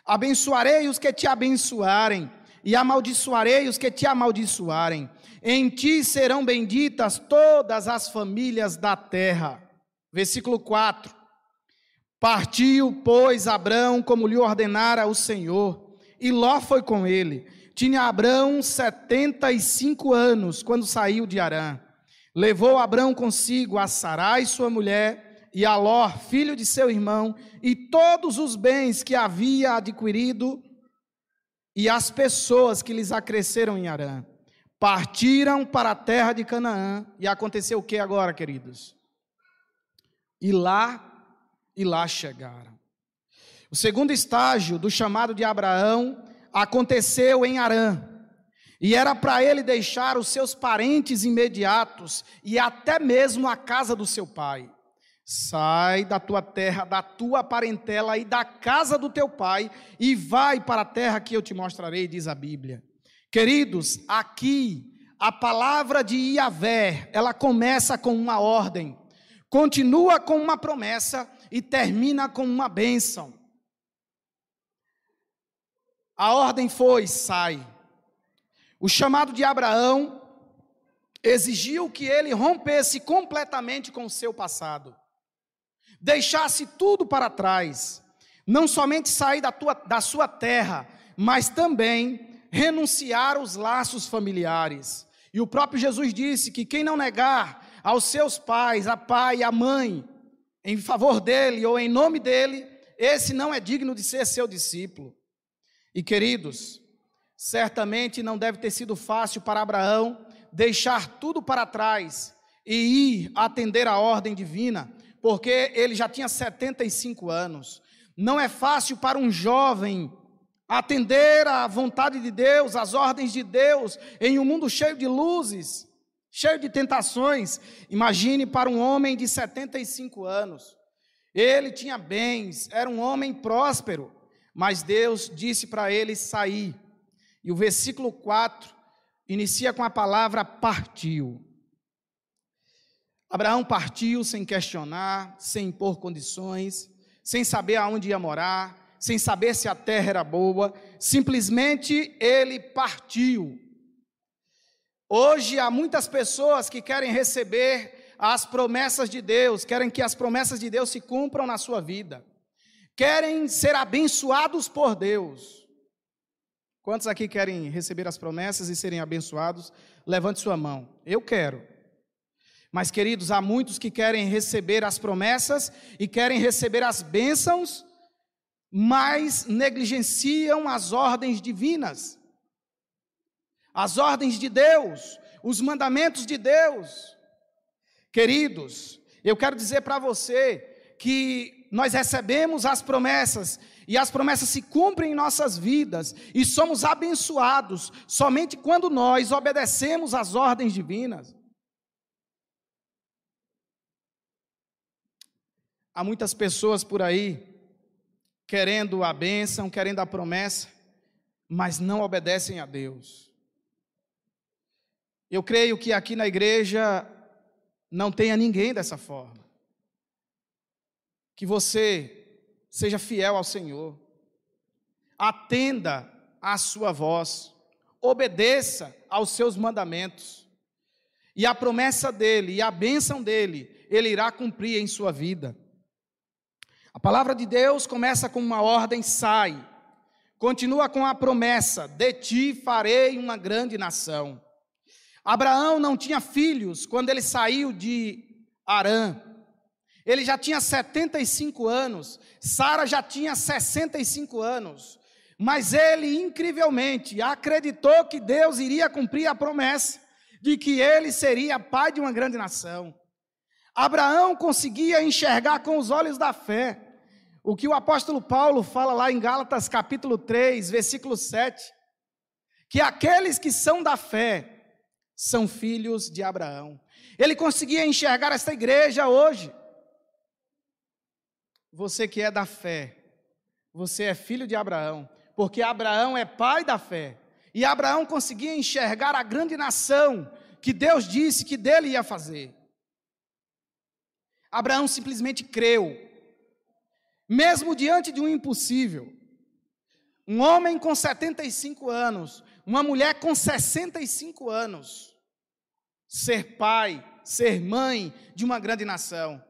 Abençoarei 0.06 0.88
os 0.88 1.00
que 1.00 1.12
te 1.12 1.26
abençoarem, 1.26 2.32
e 2.63 2.76
amaldiçoarei 2.76 3.68
os 3.68 3.78
que 3.78 3.89
te 3.89 4.06
amaldiçoarem. 4.06 5.10
Em 5.41 5.70
ti 5.70 6.04
serão 6.04 6.44
benditas 6.44 7.20
todas 7.20 7.88
as 7.88 8.10
famílias 8.10 8.78
da 8.78 8.96
terra. 8.96 9.62
Versículo 10.12 10.60
4. 10.60 11.13
Partiu, 12.20 13.02
pois, 13.04 13.48
Abrão, 13.48 14.02
como 14.02 14.26
lhe 14.26 14.38
ordenara 14.38 15.06
o 15.06 15.13
Senhor, 15.13 15.96
e 16.20 16.32
Ló 16.32 16.60
foi 16.60 16.82
com 16.82 17.06
ele. 17.06 17.46
Tinha 17.76 18.04
Abrão 18.04 18.62
setenta 18.62 19.52
e 19.52 19.60
cinco 19.60 20.13
anos 20.13 20.63
quando 20.63 20.86
saiu 20.86 21.28
de 21.28 21.39
Arã. 21.39 21.80
Levou 22.34 22.78
Abrão 22.78 23.13
consigo 23.13 23.78
a 23.78 23.86
Sarai, 23.86 24.46
sua 24.46 24.70
mulher, 24.70 25.24
e 25.56 25.65
a 25.65 25.78
Ló, 25.78 26.10
filho 26.10 26.54
de 26.54 26.65
seu 26.65 26.91
irmão, 26.91 27.34
e 27.63 27.74
todos 27.74 28.38
os 28.38 28.58
bens 28.58 29.02
que 29.02 29.15
havia 29.15 29.76
adquirido, 29.76 30.62
e 31.74 31.88
as 31.88 32.12
pessoas 32.12 32.82
que 32.82 32.91
lhes 32.91 33.10
acresceram 33.13 33.78
em 33.78 33.88
Arã. 33.88 34.26
Partiram 34.78 35.65
para 35.65 35.91
a 35.91 35.96
terra 35.96 36.34
de 36.34 36.44
Canaã. 36.44 37.06
E 37.18 37.26
aconteceu 37.26 37.80
o 37.80 37.84
que 37.84 37.98
agora, 37.98 38.34
queridos? 38.34 38.98
E 40.41 40.52
lá 40.52 41.26
e 41.74 41.86
lá 41.86 42.06
chegaram. 42.06 42.78
O 43.72 43.78
segundo 43.78 44.12
estágio 44.12 44.78
do 44.78 44.91
chamado 44.91 45.34
de 45.34 45.46
Abraão 45.46 46.22
aconteceu 46.52 47.46
em 47.46 47.60
Arã. 47.60 48.04
E 48.80 48.94
era 48.94 49.15
para 49.15 49.41
ele 49.41 49.63
deixar 49.63 50.18
os 50.18 50.28
seus 50.28 50.54
parentes 50.54 51.24
imediatos 51.24 52.26
e 52.44 52.60
até 52.60 53.00
mesmo 53.00 53.48
a 53.48 53.56
casa 53.56 53.96
do 53.96 54.06
seu 54.06 54.28
pai. 54.28 54.70
Sai 55.27 56.05
da 56.05 56.19
tua 56.19 56.39
terra, 56.39 56.85
da 56.85 57.01
tua 57.01 57.43
parentela 57.43 58.15
e 58.15 58.23
da 58.23 58.45
casa 58.45 58.95
do 58.95 59.09
teu 59.09 59.27
pai 59.27 59.71
e 59.99 60.13
vai 60.13 60.63
para 60.63 60.81
a 60.81 60.85
terra 60.85 61.19
que 61.19 61.35
eu 61.35 61.41
te 61.41 61.51
mostrarei, 61.51 62.07
diz 62.07 62.27
a 62.27 62.35
Bíblia. 62.35 62.83
Queridos, 63.31 63.99
aqui 64.07 64.93
a 65.17 65.31
palavra 65.31 66.03
de 66.03 66.15
Iavé, 66.15 67.09
ela 67.11 67.33
começa 67.33 67.97
com 67.97 68.15
uma 68.15 68.39
ordem, 68.39 68.95
continua 69.49 70.19
com 70.19 70.38
uma 70.38 70.55
promessa 70.55 71.27
e 71.49 71.59
termina 71.59 72.29
com 72.29 72.45
uma 72.45 72.69
bênção. 72.69 73.33
A 76.15 76.35
ordem 76.35 76.69
foi: 76.69 77.07
sai. 77.07 77.65
O 78.79 78.88
chamado 78.88 79.33
de 79.33 79.43
Abraão 79.43 80.21
exigiu 81.23 81.89
que 81.89 82.05
ele 82.05 82.31
rompesse 82.31 82.99
completamente 82.99 83.91
com 83.91 84.05
o 84.05 84.09
seu 84.09 84.31
passado, 84.31 84.95
deixasse 86.06 86.68
tudo 86.68 87.04
para 87.04 87.32
trás, 87.32 88.04
não 88.46 88.68
somente 88.68 89.10
sair 89.10 89.41
da, 89.41 89.52
tua, 89.52 89.74
da 89.74 90.00
sua 90.00 90.28
terra, 90.28 90.88
mas 91.18 91.50
também 91.50 92.30
renunciar 92.52 93.38
aos 93.38 93.56
laços 93.56 94.06
familiares. 94.06 95.08
E 95.34 95.41
o 95.41 95.48
próprio 95.48 95.80
Jesus 95.80 96.13
disse 96.13 96.52
que 96.52 96.63
quem 96.63 96.84
não 96.84 96.96
negar 96.96 97.68
aos 97.84 98.04
seus 98.04 98.38
pais, 98.38 98.86
a 98.86 98.96
pai 98.96 99.38
e 99.38 99.44
a 99.44 99.52
mãe, 99.52 100.08
em 100.63 100.78
favor 100.78 101.20
dele 101.20 101.65
ou 101.65 101.80
em 101.80 101.89
nome 101.89 102.20
dele, 102.20 102.68
esse 103.00 103.34
não 103.34 103.52
é 103.52 103.60
digno 103.60 103.96
de 103.96 104.04
ser 104.04 104.28
seu 104.28 104.48
discípulo. 104.48 105.12
E 105.94 106.04
queridos, 106.04 106.80
certamente 107.36 108.22
não 108.22 108.38
deve 108.38 108.60
ter 108.60 108.70
sido 108.70 108.96
fácil 108.96 109.41
para 109.41 109.60
Abraão 109.60 110.24
deixar 110.54 111.20
tudo 111.20 111.41
para 111.41 111.65
trás 111.65 112.36
e 112.63 112.76
ir 112.76 113.32
atender 113.34 113.88
a 113.88 113.98
ordem 113.98 114.36
divina, 114.36 114.94
porque 115.25 115.71
ele 115.73 115.95
já 115.95 116.07
tinha 116.07 116.29
75 116.29 117.31
anos. 117.31 117.81
Não 118.15 118.39
é 118.39 118.47
fácil 118.47 118.95
para 118.95 119.17
um 119.17 119.31
jovem 119.31 120.13
atender 120.67 121.47
à 121.47 121.65
vontade 121.65 122.19
de 122.19 122.29
Deus, 122.29 122.75
às 122.75 122.93
ordens 122.93 123.33
de 123.33 123.41
Deus, 123.41 123.97
em 124.21 124.38
um 124.38 124.45
mundo 124.45 124.69
cheio 124.69 124.95
de 124.95 125.07
luzes 125.07 125.88
cheio 126.29 126.59
de 126.59 126.69
tentações. 126.69 127.59
Imagine 127.89 128.45
para 128.45 128.69
um 128.69 128.79
homem 128.79 129.17
de 129.17 129.27
75 129.27 130.25
anos. 130.25 130.75
Ele 131.33 131.71
tinha 131.71 131.97
bens, 131.97 132.69
era 132.71 132.88
um 132.88 132.99
homem 132.99 133.33
próspero, 133.33 134.11
mas 134.53 134.83
Deus 134.83 135.31
disse 135.33 135.65
para 135.65 135.91
ele 135.91 136.15
sair. 136.15 136.75
E 137.43 137.51
o 137.51 137.55
versículo 137.55 138.11
4 138.11 138.69
inicia 139.27 139.73
com 139.73 139.83
a 139.83 139.89
palavra 139.89 140.45
partiu. 140.45 141.43
Abraão 143.36 143.65
partiu 143.65 144.24
sem 144.24 144.45
questionar, 144.45 145.36
sem 145.38 145.67
impor 145.67 146.00
condições, 146.00 146.89
sem 147.21 147.43
saber 147.43 147.76
aonde 147.76 148.08
ia 148.08 148.17
morar, 148.17 148.95
sem 148.98 149.19
saber 149.19 149.54
se 149.54 149.67
a 149.67 149.76
terra 149.76 150.12
era 150.12 150.24
boa, 150.24 150.74
simplesmente 150.98 152.15
ele 152.17 152.62
partiu. 152.62 153.60
Hoje 155.10 155.60
há 155.60 155.69
muitas 155.69 156.08
pessoas 156.08 156.69
que 156.69 156.82
querem 156.82 157.12
receber 157.12 158.15
as 158.17 158.45
promessas 158.45 159.10
de 159.10 159.21
Deus, 159.21 159.65
querem 159.65 159.89
que 159.89 160.02
as 160.02 160.15
promessas 160.15 160.58
de 160.58 160.69
Deus 160.69 160.89
se 160.89 161.02
cumpram 161.02 161.45
na 161.45 161.58
sua 161.58 161.82
vida, 161.82 162.26
querem 162.95 163.50
ser 163.50 163.76
abençoados 163.76 164.69
por 164.69 164.95
Deus. 164.95 165.67
Quantos 166.82 167.06
aqui 167.06 167.28
querem 167.28 167.69
receber 167.69 168.08
as 168.08 168.17
promessas 168.17 168.69
e 168.69 168.78
serem 168.78 169.02
abençoados? 169.02 169.74
Levante 170.08 170.39
sua 170.39 170.56
mão. 170.56 170.88
Eu 171.06 171.19
quero. 171.19 171.74
Mas, 172.75 172.91
queridos, 172.91 173.31
há 173.31 173.41
muitos 173.41 173.79
que 173.79 173.89
querem 173.89 174.27
receber 174.27 174.83
as 174.83 174.99
promessas 174.99 175.71
e 175.97 176.09
querem 176.09 176.39
receber 176.39 176.83
as 176.83 177.01
bênçãos, 177.01 177.85
mas 178.69 179.45
negligenciam 179.45 180.67
as 180.67 180.91
ordens 180.91 181.41
divinas 181.41 182.19
as 183.75 183.97
ordens 183.97 184.39
de 184.39 184.47
Deus, 184.47 185.19
os 185.43 185.59
mandamentos 185.59 186.25
de 186.25 186.38
Deus. 186.38 187.13
Queridos, 188.09 189.01
eu 189.21 189.35
quero 189.35 189.53
dizer 189.53 189.81
para 189.81 189.99
você 189.99 190.59
que 190.97 191.67
nós 191.69 191.91
recebemos 191.91 192.65
as 192.65 192.81
promessas 192.81 193.59
e 193.85 193.97
as 193.97 194.09
promessas 194.09 194.47
se 194.47 194.61
cumprem 194.61 195.11
em 195.11 195.15
nossas 195.15 195.57
vidas 195.57 196.15
e 196.33 196.45
somos 196.45 196.85
abençoados 196.85 197.91
somente 198.07 198.55
quando 198.55 198.89
nós 198.89 199.33
obedecemos 199.33 200.13
às 200.13 200.35
ordens 200.35 200.73
divinas. 200.73 201.35
Há 205.95 206.03
muitas 206.03 206.34
pessoas 206.34 206.84
por 206.84 207.01
aí 207.01 207.41
querendo 208.45 209.01
a 209.01 209.13
bênção, 209.13 209.69
querendo 209.69 209.99
a 209.99 210.05
promessa, 210.05 210.67
mas 211.47 211.79
não 211.79 212.01
obedecem 212.01 212.60
a 212.60 212.65
Deus. 212.65 213.31
Eu 215.31 215.41
creio 215.41 215.77
que 215.77 215.93
aqui 215.93 216.13
na 216.13 216.27
igreja 216.27 217.10
não 217.89 218.12
tenha 218.12 218.36
ninguém 218.36 218.73
dessa 218.73 218.97
forma. 218.97 219.43
Que 221.34 221.45
você 221.45 222.27
seja 222.69 222.99
fiel 222.99 223.38
ao 223.38 223.43
Senhor, 223.45 223.97
atenda 225.17 226.12
à 226.41 226.58
sua 226.58 226.91
voz, 226.91 227.53
obedeça 228.01 228.93
aos 229.10 229.29
seus 229.29 229.55
mandamentos, 229.55 230.45
e 231.34 231.45
a 231.45 231.55
promessa 231.55 232.12
dele 232.12 232.53
e 232.55 232.62
a 232.62 232.69
bênção 232.69 233.23
dele, 233.23 233.88
ele 233.89 234.10
irá 234.10 234.29
cumprir 234.29 234.81
em 234.81 234.88
sua 234.88 235.12
vida. 235.12 235.55
A 236.95 236.99
palavra 236.99 237.36
de 237.36 237.45
Deus 237.45 237.86
começa 237.86 238.29
com 238.29 238.39
uma 238.39 238.62
ordem: 238.62 239.01
sai. 239.01 239.62
Continua 240.39 240.88
com 240.88 241.05
a 241.05 241.13
promessa: 241.13 241.89
de 241.89 242.13
ti 242.13 242.55
farei 242.63 243.17
uma 243.17 243.36
grande 243.36 243.77
nação. 243.77 244.41
Abraão 245.21 245.77
não 245.77 245.97
tinha 245.97 246.21
filhos 246.21 246.86
quando 246.86 247.10
ele 247.10 247.21
saiu 247.21 247.73
de 247.73 248.23
Arã. 248.65 249.21
Ele 250.05 250.23
já 250.23 250.38
tinha 250.38 250.62
75 250.62 251.67
anos, 251.67 252.17
Sara 252.39 252.86
já 252.86 253.03
tinha 253.03 253.36
65 253.36 254.39
anos. 254.39 254.97
Mas 255.38 255.73
ele, 255.73 256.15
incrivelmente, 256.15 257.21
acreditou 257.21 258.05
que 258.05 258.21
Deus 258.21 258.58
iria 258.58 258.89
cumprir 258.89 259.27
a 259.27 259.36
promessa 259.36 259.99
de 260.41 260.58
que 260.58 260.79
ele 260.79 261.12
seria 261.12 261.60
pai 261.60 261.91
de 261.91 261.99
uma 261.99 262.13
grande 262.13 262.38
nação. 262.38 262.95
Abraão 263.75 264.34
conseguia 264.34 265.03
enxergar 265.03 265.60
com 265.60 265.77
os 265.77 265.89
olhos 265.89 266.17
da 266.17 266.31
fé 266.31 266.85
o 267.45 267.55
que 267.55 267.67
o 267.67 267.73
apóstolo 267.73 268.19
Paulo 268.19 268.63
fala 268.63 268.91
lá 268.91 269.12
em 269.12 269.19
Gálatas 269.19 269.69
capítulo 269.69 270.17
3, 270.17 270.71
versículo 270.71 271.15
7, 271.15 271.71
que 272.67 272.81
aqueles 272.81 273.38
que 273.38 273.51
são 273.51 273.84
da 273.84 273.95
fé 273.95 274.79
são 275.15 275.47
filhos 275.47 276.10
de 276.10 276.23
Abraão. 276.23 276.81
Ele 277.19 277.36
conseguia 277.36 277.86
enxergar 277.86 278.31
esta 278.31 278.51
igreja 278.51 279.08
hoje. 279.08 279.53
Você 281.71 282.08
que 282.08 282.19
é 282.19 282.31
da 282.31 282.47
fé, 282.47 282.97
você 283.71 284.05
é 284.05 284.15
filho 284.15 284.47
de 284.47 284.55
Abraão, 284.55 285.08
porque 285.36 285.62
Abraão 285.62 286.17
é 286.17 286.25
pai 286.25 286.65
da 286.65 286.79
fé. 286.79 287.15
E 287.53 287.63
Abraão 287.63 288.08
conseguia 288.08 288.55
enxergar 288.55 289.13
a 289.13 289.21
grande 289.21 289.55
nação 289.55 290.31
que 290.60 290.73
Deus 290.73 291.08
disse 291.08 291.45
que 291.45 291.58
dele 291.58 291.89
ia 291.89 292.01
fazer. 292.01 292.55
Abraão 294.51 294.88
simplesmente 294.88 295.43
creu, 295.43 296.05
mesmo 297.27 297.75
diante 297.75 298.11
de 298.11 298.21
um 298.21 298.27
impossível. 298.27 299.13
Um 300.27 300.41
homem 300.41 300.79
com 300.79 300.93
75 300.95 301.89
anos 301.89 302.43
uma 302.65 302.81
mulher 302.81 303.19
com 303.19 303.35
65 303.35 304.49
anos 304.49 305.15
ser 306.07 306.57
pai, 306.57 307.05
ser 307.23 307.61
mãe 307.61 308.13
de 308.33 308.43
uma 308.43 308.59
grande 308.59 308.83
nação. 308.83 309.43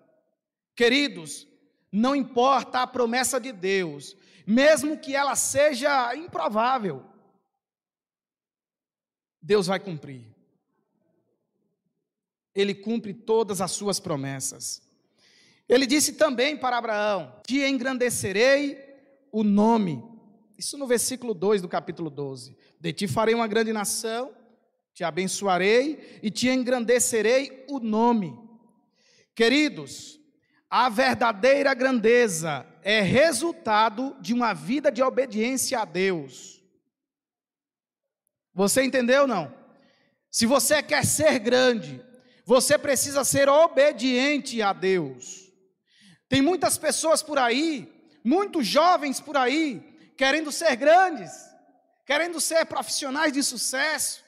Queridos, 0.75 1.47
não 1.91 2.15
importa 2.15 2.81
a 2.81 2.87
promessa 2.87 3.39
de 3.39 3.53
Deus, 3.53 4.17
mesmo 4.45 4.99
que 4.99 5.15
ela 5.15 5.35
seja 5.35 6.13
improvável, 6.15 7.05
Deus 9.41 9.67
vai 9.67 9.79
cumprir. 9.79 10.25
Ele 12.53 12.73
cumpre 12.73 13.13
todas 13.13 13.61
as 13.61 13.71
suas 13.71 13.99
promessas. 13.99 14.81
Ele 15.67 15.85
disse 15.85 16.13
também 16.13 16.55
para 16.55 16.77
Abraão: 16.77 17.41
Te 17.45 17.63
engrandecerei 17.63 18.77
o 19.31 19.43
nome. 19.43 20.03
Isso 20.57 20.77
no 20.77 20.87
versículo 20.87 21.33
2 21.33 21.61
do 21.61 21.67
capítulo 21.67 22.09
12. 22.09 22.55
De 22.79 22.93
ti 22.93 23.07
farei 23.07 23.35
uma 23.35 23.47
grande 23.47 23.73
nação, 23.73 24.33
te 24.93 25.03
abençoarei 25.03 26.19
e 26.21 26.29
te 26.29 26.47
engrandecerei 26.47 27.65
o 27.69 27.79
nome. 27.79 28.37
Queridos, 29.35 30.19
a 30.69 30.87
verdadeira 30.87 31.73
grandeza 31.73 32.65
é 32.81 33.01
resultado 33.01 34.15
de 34.21 34.33
uma 34.33 34.53
vida 34.53 34.91
de 34.91 35.01
obediência 35.01 35.79
a 35.79 35.85
Deus. 35.85 36.63
Você 38.53 38.83
entendeu 38.83 39.27
não? 39.27 39.53
Se 40.31 40.45
você 40.45 40.81
quer 40.81 41.05
ser 41.05 41.39
grande, 41.39 42.01
você 42.45 42.77
precisa 42.77 43.23
ser 43.23 43.49
obediente 43.49 44.61
a 44.61 44.71
Deus. 44.71 45.44
Tem 46.27 46.41
muitas 46.41 46.77
pessoas 46.77 47.21
por 47.21 47.37
aí, 47.37 47.91
muitos 48.23 48.65
jovens 48.65 49.19
por 49.19 49.37
aí, 49.37 49.79
querendo 50.17 50.51
ser 50.51 50.75
grandes, 50.75 51.31
querendo 52.05 52.39
ser 52.41 52.65
profissionais 52.65 53.31
de 53.33 53.43
sucesso, 53.43 54.23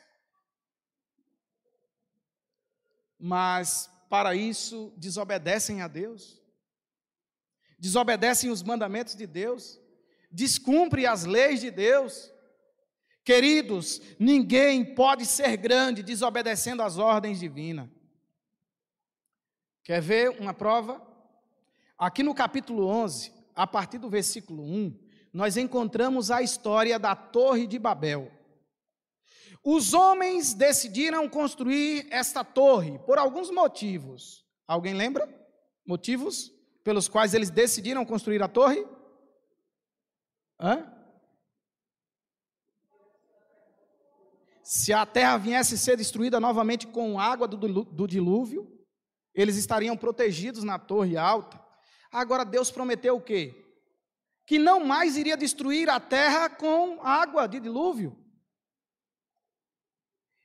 mas 3.19 3.89
para 4.09 4.35
isso 4.35 4.93
desobedecem 4.95 5.81
a 5.81 5.87
Deus, 5.87 6.39
desobedecem 7.79 8.49
os 8.49 8.61
mandamentos 8.61 9.15
de 9.15 9.25
Deus, 9.25 9.79
descumprem 10.31 11.05
as 11.05 11.25
leis 11.25 11.61
de 11.61 11.71
Deus. 11.71 12.31
Queridos, 13.23 14.01
ninguém 14.19 14.95
pode 14.95 15.25
ser 15.25 15.57
grande 15.57 16.01
desobedecendo 16.03 16.81
às 16.81 16.97
ordens 16.97 17.39
divinas. 17.39 17.89
Quer 19.83 20.01
ver 20.01 20.29
uma 20.39 20.53
prova? 20.53 21.01
Aqui 21.97 22.21
no 22.21 22.35
capítulo 22.35 22.85
11, 22.85 23.33
a 23.55 23.65
partir 23.65 23.97
do 23.97 24.07
versículo 24.07 24.63
1, 24.63 24.99
nós 25.33 25.57
encontramos 25.57 26.29
a 26.29 26.43
história 26.43 26.99
da 26.99 27.15
Torre 27.15 27.65
de 27.65 27.79
Babel. 27.79 28.31
Os 29.63 29.93
homens 29.93 30.53
decidiram 30.53 31.27
construir 31.27 32.07
esta 32.11 32.43
torre 32.43 32.99
por 32.99 33.17
alguns 33.17 33.49
motivos. 33.49 34.45
Alguém 34.67 34.93
lembra? 34.93 35.27
Motivos 35.85 36.51
pelos 36.83 37.07
quais 37.07 37.33
eles 37.33 37.49
decidiram 37.49 38.05
construir 38.05 38.43
a 38.43 38.47
torre? 38.47 38.85
Hã? 40.59 40.93
Se 44.61 44.93
a 44.93 45.05
terra 45.05 45.37
viesse 45.37 45.77
ser 45.77 45.97
destruída 45.97 46.39
novamente 46.39 46.85
com 46.85 47.19
água 47.19 47.47
do 47.47 48.07
dilúvio, 48.07 48.71
eles 49.33 49.57
estariam 49.57 49.97
protegidos 49.97 50.63
na 50.63 50.77
torre 50.77 51.17
alta. 51.17 51.66
Agora 52.11 52.45
Deus 52.45 52.71
prometeu 52.71 53.15
o 53.15 53.21
quê? 53.21 53.67
que 54.47 54.57
não 54.57 54.79
mais 54.79 55.17
iria 55.17 55.35
destruir 55.35 55.89
a 55.89 55.99
terra 55.99 56.49
com 56.49 57.01
água 57.05 57.45
de 57.47 57.59
dilúvio. 57.59 58.17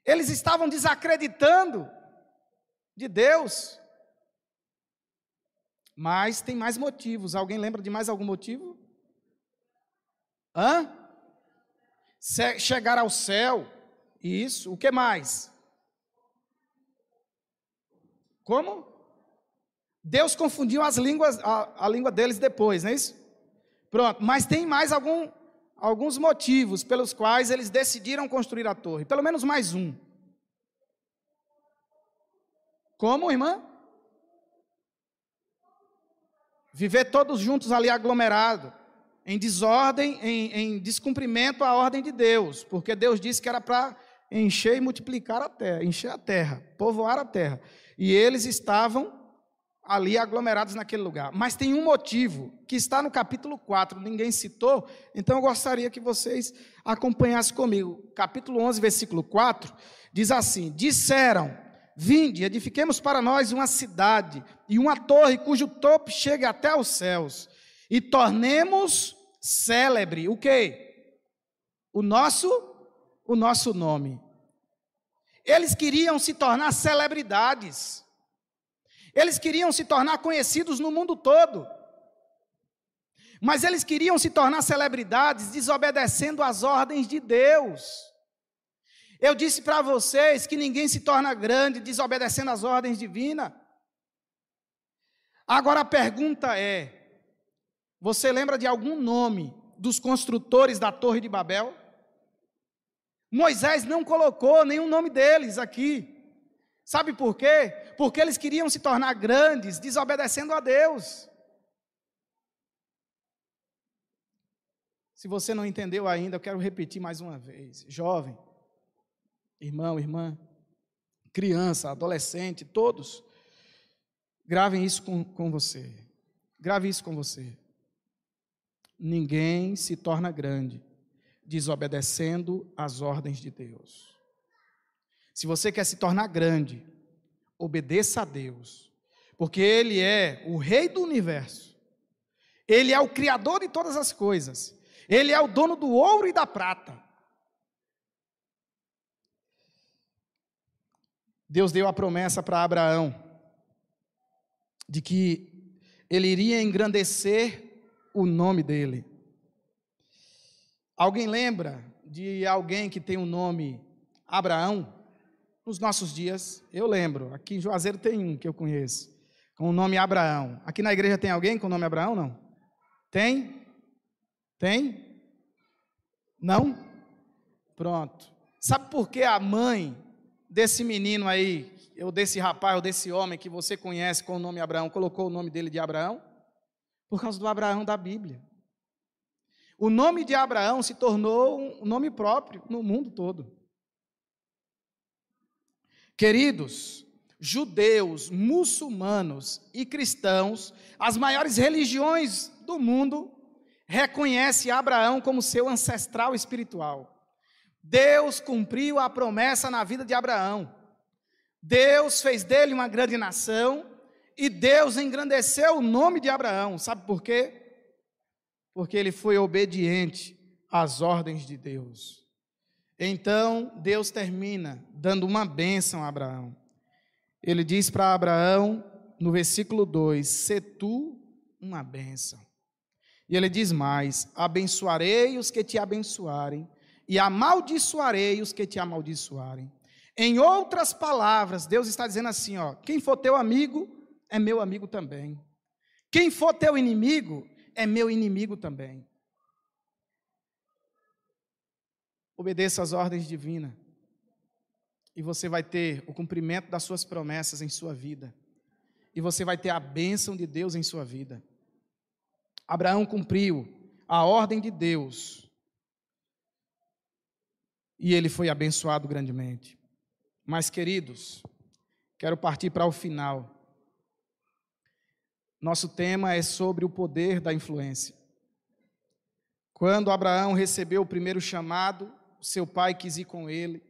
Eles 0.04 0.28
estavam 0.28 0.68
desacreditando 0.68 1.88
de 2.96 3.06
Deus. 3.06 3.80
Mas 5.94 6.42
tem 6.42 6.56
mais 6.56 6.76
motivos. 6.76 7.36
Alguém 7.36 7.58
lembra 7.58 7.80
de 7.80 7.88
mais 7.88 8.08
algum 8.08 8.24
motivo? 8.24 8.76
Hã? 10.52 10.92
Chegar 12.58 12.98
ao 12.98 13.08
céu. 13.08 13.72
Isso. 14.20 14.72
O 14.72 14.76
que 14.76 14.90
mais? 14.90 15.48
Como? 18.42 18.91
Deus 20.04 20.34
confundiu 20.34 20.82
as 20.82 20.96
línguas, 20.96 21.38
a, 21.40 21.86
a 21.86 21.88
língua 21.88 22.10
deles 22.10 22.38
depois, 22.38 22.82
não 22.82 22.90
é 22.90 22.94
isso? 22.94 23.14
Pronto, 23.90 24.22
mas 24.22 24.46
tem 24.46 24.66
mais 24.66 24.90
algum, 24.90 25.30
alguns 25.76 26.18
motivos 26.18 26.82
pelos 26.82 27.12
quais 27.12 27.50
eles 27.50 27.70
decidiram 27.70 28.28
construir 28.28 28.66
a 28.66 28.74
torre, 28.74 29.04
pelo 29.04 29.22
menos 29.22 29.44
mais 29.44 29.74
um. 29.74 29.94
Como, 32.96 33.30
irmã? 33.30 33.62
Viver 36.72 37.04
todos 37.04 37.38
juntos 37.38 37.70
ali 37.70 37.90
aglomerados, 37.90 38.72
em 39.24 39.38
desordem, 39.38 40.18
em, 40.20 40.52
em 40.52 40.78
descumprimento 40.78 41.62
à 41.62 41.74
ordem 41.74 42.02
de 42.02 42.10
Deus, 42.10 42.64
porque 42.64 42.96
Deus 42.96 43.20
disse 43.20 43.40
que 43.40 43.48
era 43.48 43.60
para 43.60 43.94
encher 44.30 44.76
e 44.76 44.80
multiplicar 44.80 45.42
a 45.42 45.48
terra, 45.48 45.84
encher 45.84 46.10
a 46.10 46.18
terra, 46.18 46.62
povoar 46.78 47.18
a 47.18 47.24
terra. 47.24 47.60
E 47.96 48.12
eles 48.12 48.46
estavam 48.46 49.21
ali 49.82 50.16
aglomerados 50.16 50.74
naquele 50.74 51.02
lugar. 51.02 51.32
Mas 51.32 51.56
tem 51.56 51.74
um 51.74 51.84
motivo 51.84 52.52
que 52.66 52.76
está 52.76 53.02
no 53.02 53.10
capítulo 53.10 53.58
4, 53.58 54.00
ninguém 54.00 54.30
citou, 54.30 54.88
então 55.14 55.36
eu 55.36 55.42
gostaria 55.42 55.90
que 55.90 56.00
vocês 56.00 56.52
acompanhassem 56.84 57.54
comigo. 57.54 58.02
Capítulo 58.14 58.60
11, 58.60 58.80
versículo 58.80 59.22
4, 59.22 59.72
diz 60.12 60.30
assim: 60.30 60.70
Disseram: 60.70 61.56
Vinde, 61.96 62.44
edifiquemos 62.44 63.00
para 63.00 63.20
nós 63.20 63.52
uma 63.52 63.66
cidade 63.66 64.42
e 64.68 64.78
uma 64.78 64.96
torre 64.96 65.38
cujo 65.38 65.66
topo 65.66 66.10
chegue 66.10 66.44
até 66.44 66.74
os 66.74 66.88
céus, 66.88 67.48
e 67.90 68.00
tornemos 68.00 69.16
célebre 69.40 70.28
o 70.28 70.36
quê? 70.36 70.90
O 71.92 72.02
nosso 72.02 72.70
o 73.24 73.36
nosso 73.36 73.72
nome. 73.72 74.20
Eles 75.44 75.74
queriam 75.74 76.18
se 76.18 76.34
tornar 76.34 76.72
celebridades. 76.72 78.01
Eles 79.14 79.38
queriam 79.38 79.70
se 79.70 79.84
tornar 79.84 80.18
conhecidos 80.18 80.80
no 80.80 80.90
mundo 80.90 81.14
todo. 81.14 81.66
Mas 83.40 83.64
eles 83.64 83.82
queriam 83.82 84.18
se 84.18 84.30
tornar 84.30 84.62
celebridades 84.62 85.48
desobedecendo 85.48 86.42
às 86.42 86.62
ordens 86.62 87.08
de 87.08 87.18
Deus. 87.18 88.12
Eu 89.20 89.34
disse 89.34 89.62
para 89.62 89.82
vocês 89.82 90.46
que 90.46 90.56
ninguém 90.56 90.88
se 90.88 91.00
torna 91.00 91.34
grande 91.34 91.80
desobedecendo 91.80 92.50
às 92.50 92.64
ordens 92.64 92.98
divinas. 92.98 93.52
Agora 95.46 95.80
a 95.80 95.84
pergunta 95.84 96.58
é: 96.58 97.20
você 98.00 98.32
lembra 98.32 98.56
de 98.56 98.66
algum 98.66 99.00
nome 99.00 99.54
dos 99.76 100.00
construtores 100.00 100.78
da 100.78 100.90
Torre 100.90 101.20
de 101.20 101.28
Babel? 101.28 101.72
Moisés 103.30 103.84
não 103.84 104.04
colocou 104.04 104.64
nenhum 104.64 104.88
nome 104.88 105.08
deles 105.08 105.56
aqui. 105.56 106.11
Sabe 106.84 107.12
por 107.12 107.36
quê? 107.36 107.70
Porque 107.96 108.20
eles 108.20 108.36
queriam 108.36 108.68
se 108.68 108.80
tornar 108.80 109.14
grandes, 109.14 109.78
desobedecendo 109.78 110.52
a 110.52 110.60
Deus. 110.60 111.28
Se 115.14 115.28
você 115.28 115.54
não 115.54 115.64
entendeu 115.64 116.08
ainda, 116.08 116.36
eu 116.36 116.40
quero 116.40 116.58
repetir 116.58 117.00
mais 117.00 117.20
uma 117.20 117.38
vez. 117.38 117.84
Jovem, 117.88 118.36
irmão, 119.60 119.98
irmã, 119.98 120.36
criança, 121.32 121.90
adolescente, 121.90 122.64
todos, 122.64 123.22
gravem 124.44 124.84
isso 124.84 125.02
com, 125.04 125.22
com 125.22 125.50
você. 125.50 125.94
Grave 126.58 126.88
isso 126.88 127.04
com 127.04 127.14
você. 127.14 127.56
Ninguém 128.98 129.76
se 129.76 129.96
torna 129.96 130.30
grande 130.30 130.82
desobedecendo 131.44 132.72
às 132.76 133.00
ordens 133.00 133.38
de 133.38 133.50
Deus. 133.50 134.16
Se 135.32 135.46
você 135.46 135.72
quer 135.72 135.84
se 135.84 135.96
tornar 135.96 136.26
grande, 136.26 136.84
obedeça 137.58 138.22
a 138.22 138.24
Deus, 138.24 138.92
porque 139.36 139.60
Ele 139.60 140.00
é 140.00 140.42
o 140.46 140.56
Rei 140.56 140.88
do 140.88 141.02
universo, 141.02 141.76
Ele 142.68 142.92
é 142.92 143.00
o 143.00 143.08
Criador 143.08 143.60
de 143.60 143.68
todas 143.68 143.96
as 143.96 144.12
coisas, 144.12 144.78
Ele 145.08 145.32
é 145.32 145.40
o 145.40 145.48
dono 145.48 145.76
do 145.76 145.90
ouro 145.90 146.26
e 146.26 146.32
da 146.32 146.46
prata. 146.46 147.02
Deus 151.48 151.70
deu 151.70 151.86
a 151.86 151.92
promessa 151.92 152.42
para 152.42 152.62
Abraão 152.62 153.14
de 154.88 155.00
que 155.00 155.52
ele 156.08 156.28
iria 156.28 156.60
engrandecer 156.62 157.82
o 158.12 158.26
nome 158.26 158.62
dele. 158.62 159.04
Alguém 160.96 161.26
lembra 161.26 161.82
de 162.04 162.46
alguém 162.46 162.90
que 162.90 163.00
tem 163.00 163.16
o 163.16 163.20
um 163.20 163.26
nome 163.26 163.80
Abraão? 164.26 165.01
Nos 165.64 165.78
nossos 165.78 166.12
dias, 166.12 166.64
eu 166.72 166.86
lembro. 166.86 167.32
Aqui 167.32 167.54
em 167.54 167.60
Juazeiro 167.60 167.96
tem 167.96 168.18
um 168.18 168.36
que 168.36 168.48
eu 168.48 168.54
conheço, 168.54 169.08
com 169.56 169.70
o 169.70 169.72
nome 169.72 169.96
Abraão. 169.96 170.60
Aqui 170.66 170.82
na 170.82 170.92
igreja 170.92 171.16
tem 171.16 171.30
alguém 171.30 171.56
com 171.56 171.68
o 171.68 171.70
nome 171.70 171.84
Abraão? 171.84 172.16
Não? 172.16 172.38
Tem? 173.10 173.64
Tem? 174.58 175.20
Não? 176.40 176.76
Pronto. 177.76 178.32
Sabe 178.58 178.90
por 178.90 179.08
que 179.08 179.22
a 179.22 179.38
mãe 179.38 179.96
desse 180.50 180.82
menino 180.82 181.28
aí, 181.28 181.72
ou 182.00 182.10
desse 182.10 182.40
rapaz, 182.40 182.74
ou 182.74 182.82
desse 182.82 183.12
homem 183.12 183.38
que 183.38 183.48
você 183.48 183.76
conhece 183.76 184.24
com 184.24 184.36
o 184.36 184.40
nome 184.40 184.60
Abraão, 184.60 184.90
colocou 184.90 185.28
o 185.28 185.30
nome 185.30 185.48
dele 185.48 185.70
de 185.70 185.78
Abraão? 185.78 186.20
Por 187.08 187.20
causa 187.20 187.38
do 187.38 187.46
Abraão 187.46 187.84
da 187.84 187.96
Bíblia. 187.96 188.42
O 189.78 189.90
nome 189.90 190.24
de 190.24 190.34
Abraão 190.34 190.82
se 190.82 190.94
tornou 190.94 191.58
um 191.80 191.84
nome 191.84 192.10
próprio 192.10 192.62
no 192.68 192.82
mundo 192.82 193.10
todo. 193.10 193.61
Queridos, 196.22 197.04
judeus, 197.40 198.30
muçulmanos 198.30 199.60
e 199.74 199.84
cristãos, 199.84 200.72
as 200.96 201.16
maiores 201.16 201.56
religiões 201.56 202.52
do 202.64 202.78
mundo, 202.78 203.28
reconhecem 203.88 204.70
Abraão 204.70 205.20
como 205.20 205.42
seu 205.42 205.68
ancestral 205.68 206.32
espiritual. 206.32 207.12
Deus 207.82 208.38
cumpriu 208.38 209.00
a 209.00 209.10
promessa 209.10 209.68
na 209.68 209.82
vida 209.82 210.04
de 210.04 210.14
Abraão. 210.14 210.72
Deus 211.60 212.22
fez 212.22 212.44
dele 212.44 212.72
uma 212.72 212.86
grande 212.86 213.16
nação 213.16 213.84
e 214.38 214.48
Deus 214.48 214.96
engrandeceu 214.96 215.78
o 215.78 215.82
nome 215.82 216.20
de 216.20 216.28
Abraão. 216.28 216.78
Sabe 216.78 217.04
por 217.04 217.20
quê? 217.20 217.62
porque 218.74 218.96
ele 218.96 219.12
foi 219.12 219.36
obediente 219.36 220.38
às 220.70 221.00
ordens 221.00 221.46
de 221.46 221.56
Deus. 221.56 222.21
Então, 223.04 223.72
Deus 223.78 224.12
termina 224.12 224.80
dando 224.94 225.26
uma 225.26 225.44
bênção 225.44 226.04
a 226.04 226.06
Abraão. 226.06 226.56
Ele 227.42 227.64
diz 227.64 227.90
para 227.90 228.14
Abraão, 228.14 228.84
no 229.18 229.32
versículo 229.32 229.84
2: 229.84 230.28
Se 230.28 230.60
tu 230.60 231.20
uma 231.60 231.82
bênção. 231.82 232.38
E 233.28 233.36
ele 233.36 233.48
diz 233.48 233.72
mais: 233.72 234.28
Abençoarei 234.36 235.36
os 235.36 235.50
que 235.50 235.64
te 235.64 235.78
abençoarem, 235.78 236.68
e 237.08 237.18
amaldiçoarei 237.18 238.40
os 238.40 238.52
que 238.52 238.64
te 238.68 238.78
amaldiçoarem. 238.78 239.68
Em 240.16 240.38
outras 240.38 240.92
palavras, 240.92 241.66
Deus 241.66 241.88
está 241.88 242.06
dizendo 242.06 242.28
assim: 242.28 242.56
ó, 242.56 242.74
quem 242.74 243.00
for 243.00 243.16
teu 243.16 243.34
amigo 243.34 243.88
é 244.30 244.38
meu 244.38 244.60
amigo 244.60 244.86
também. 244.86 245.40
Quem 246.08 246.30
for 246.30 246.54
teu 246.54 246.78
inimigo 246.78 247.44
é 247.74 247.84
meu 247.84 248.08
inimigo 248.08 248.56
também. 248.56 249.04
Obedeça 252.36 252.82
às 252.82 252.92
ordens 252.92 253.26
divinas. 253.26 253.72
E 255.14 255.22
você 255.22 255.48
vai 255.48 255.62
ter 255.62 256.02
o 256.06 256.14
cumprimento 256.14 256.70
das 256.70 256.82
suas 256.82 257.04
promessas 257.04 257.60
em 257.60 257.68
sua 257.68 257.94
vida. 257.94 258.34
E 259.14 259.20
você 259.20 259.44
vai 259.44 259.58
ter 259.58 259.70
a 259.70 259.78
bênção 259.78 260.36
de 260.36 260.46
Deus 260.46 260.74
em 260.74 260.82
sua 260.82 261.04
vida. 261.04 261.42
Abraão 262.66 263.04
cumpriu 263.04 263.68
a 264.08 264.24
ordem 264.24 264.60
de 264.60 264.70
Deus. 264.70 265.50
E 267.98 268.14
ele 268.14 268.28
foi 268.28 268.48
abençoado 268.48 269.06
grandemente. 269.06 269.78
Mas, 270.44 270.70
queridos, 270.70 271.42
quero 272.18 272.36
partir 272.36 272.70
para 272.70 272.86
o 272.86 272.92
final. 272.92 273.48
Nosso 275.60 275.88
tema 275.88 276.34
é 276.34 276.42
sobre 276.42 276.84
o 276.84 276.90
poder 276.90 277.40
da 277.40 277.52
influência. 277.52 278.14
Quando 279.72 280.10
Abraão 280.10 280.52
recebeu 280.52 281.02
o 281.02 281.06
primeiro 281.06 281.40
chamado, 281.40 282.12
seu 282.44 282.66
pai 282.66 282.94
quis 282.94 283.16
ir 283.16 283.24
com 283.24 283.48
ele, 283.48 283.82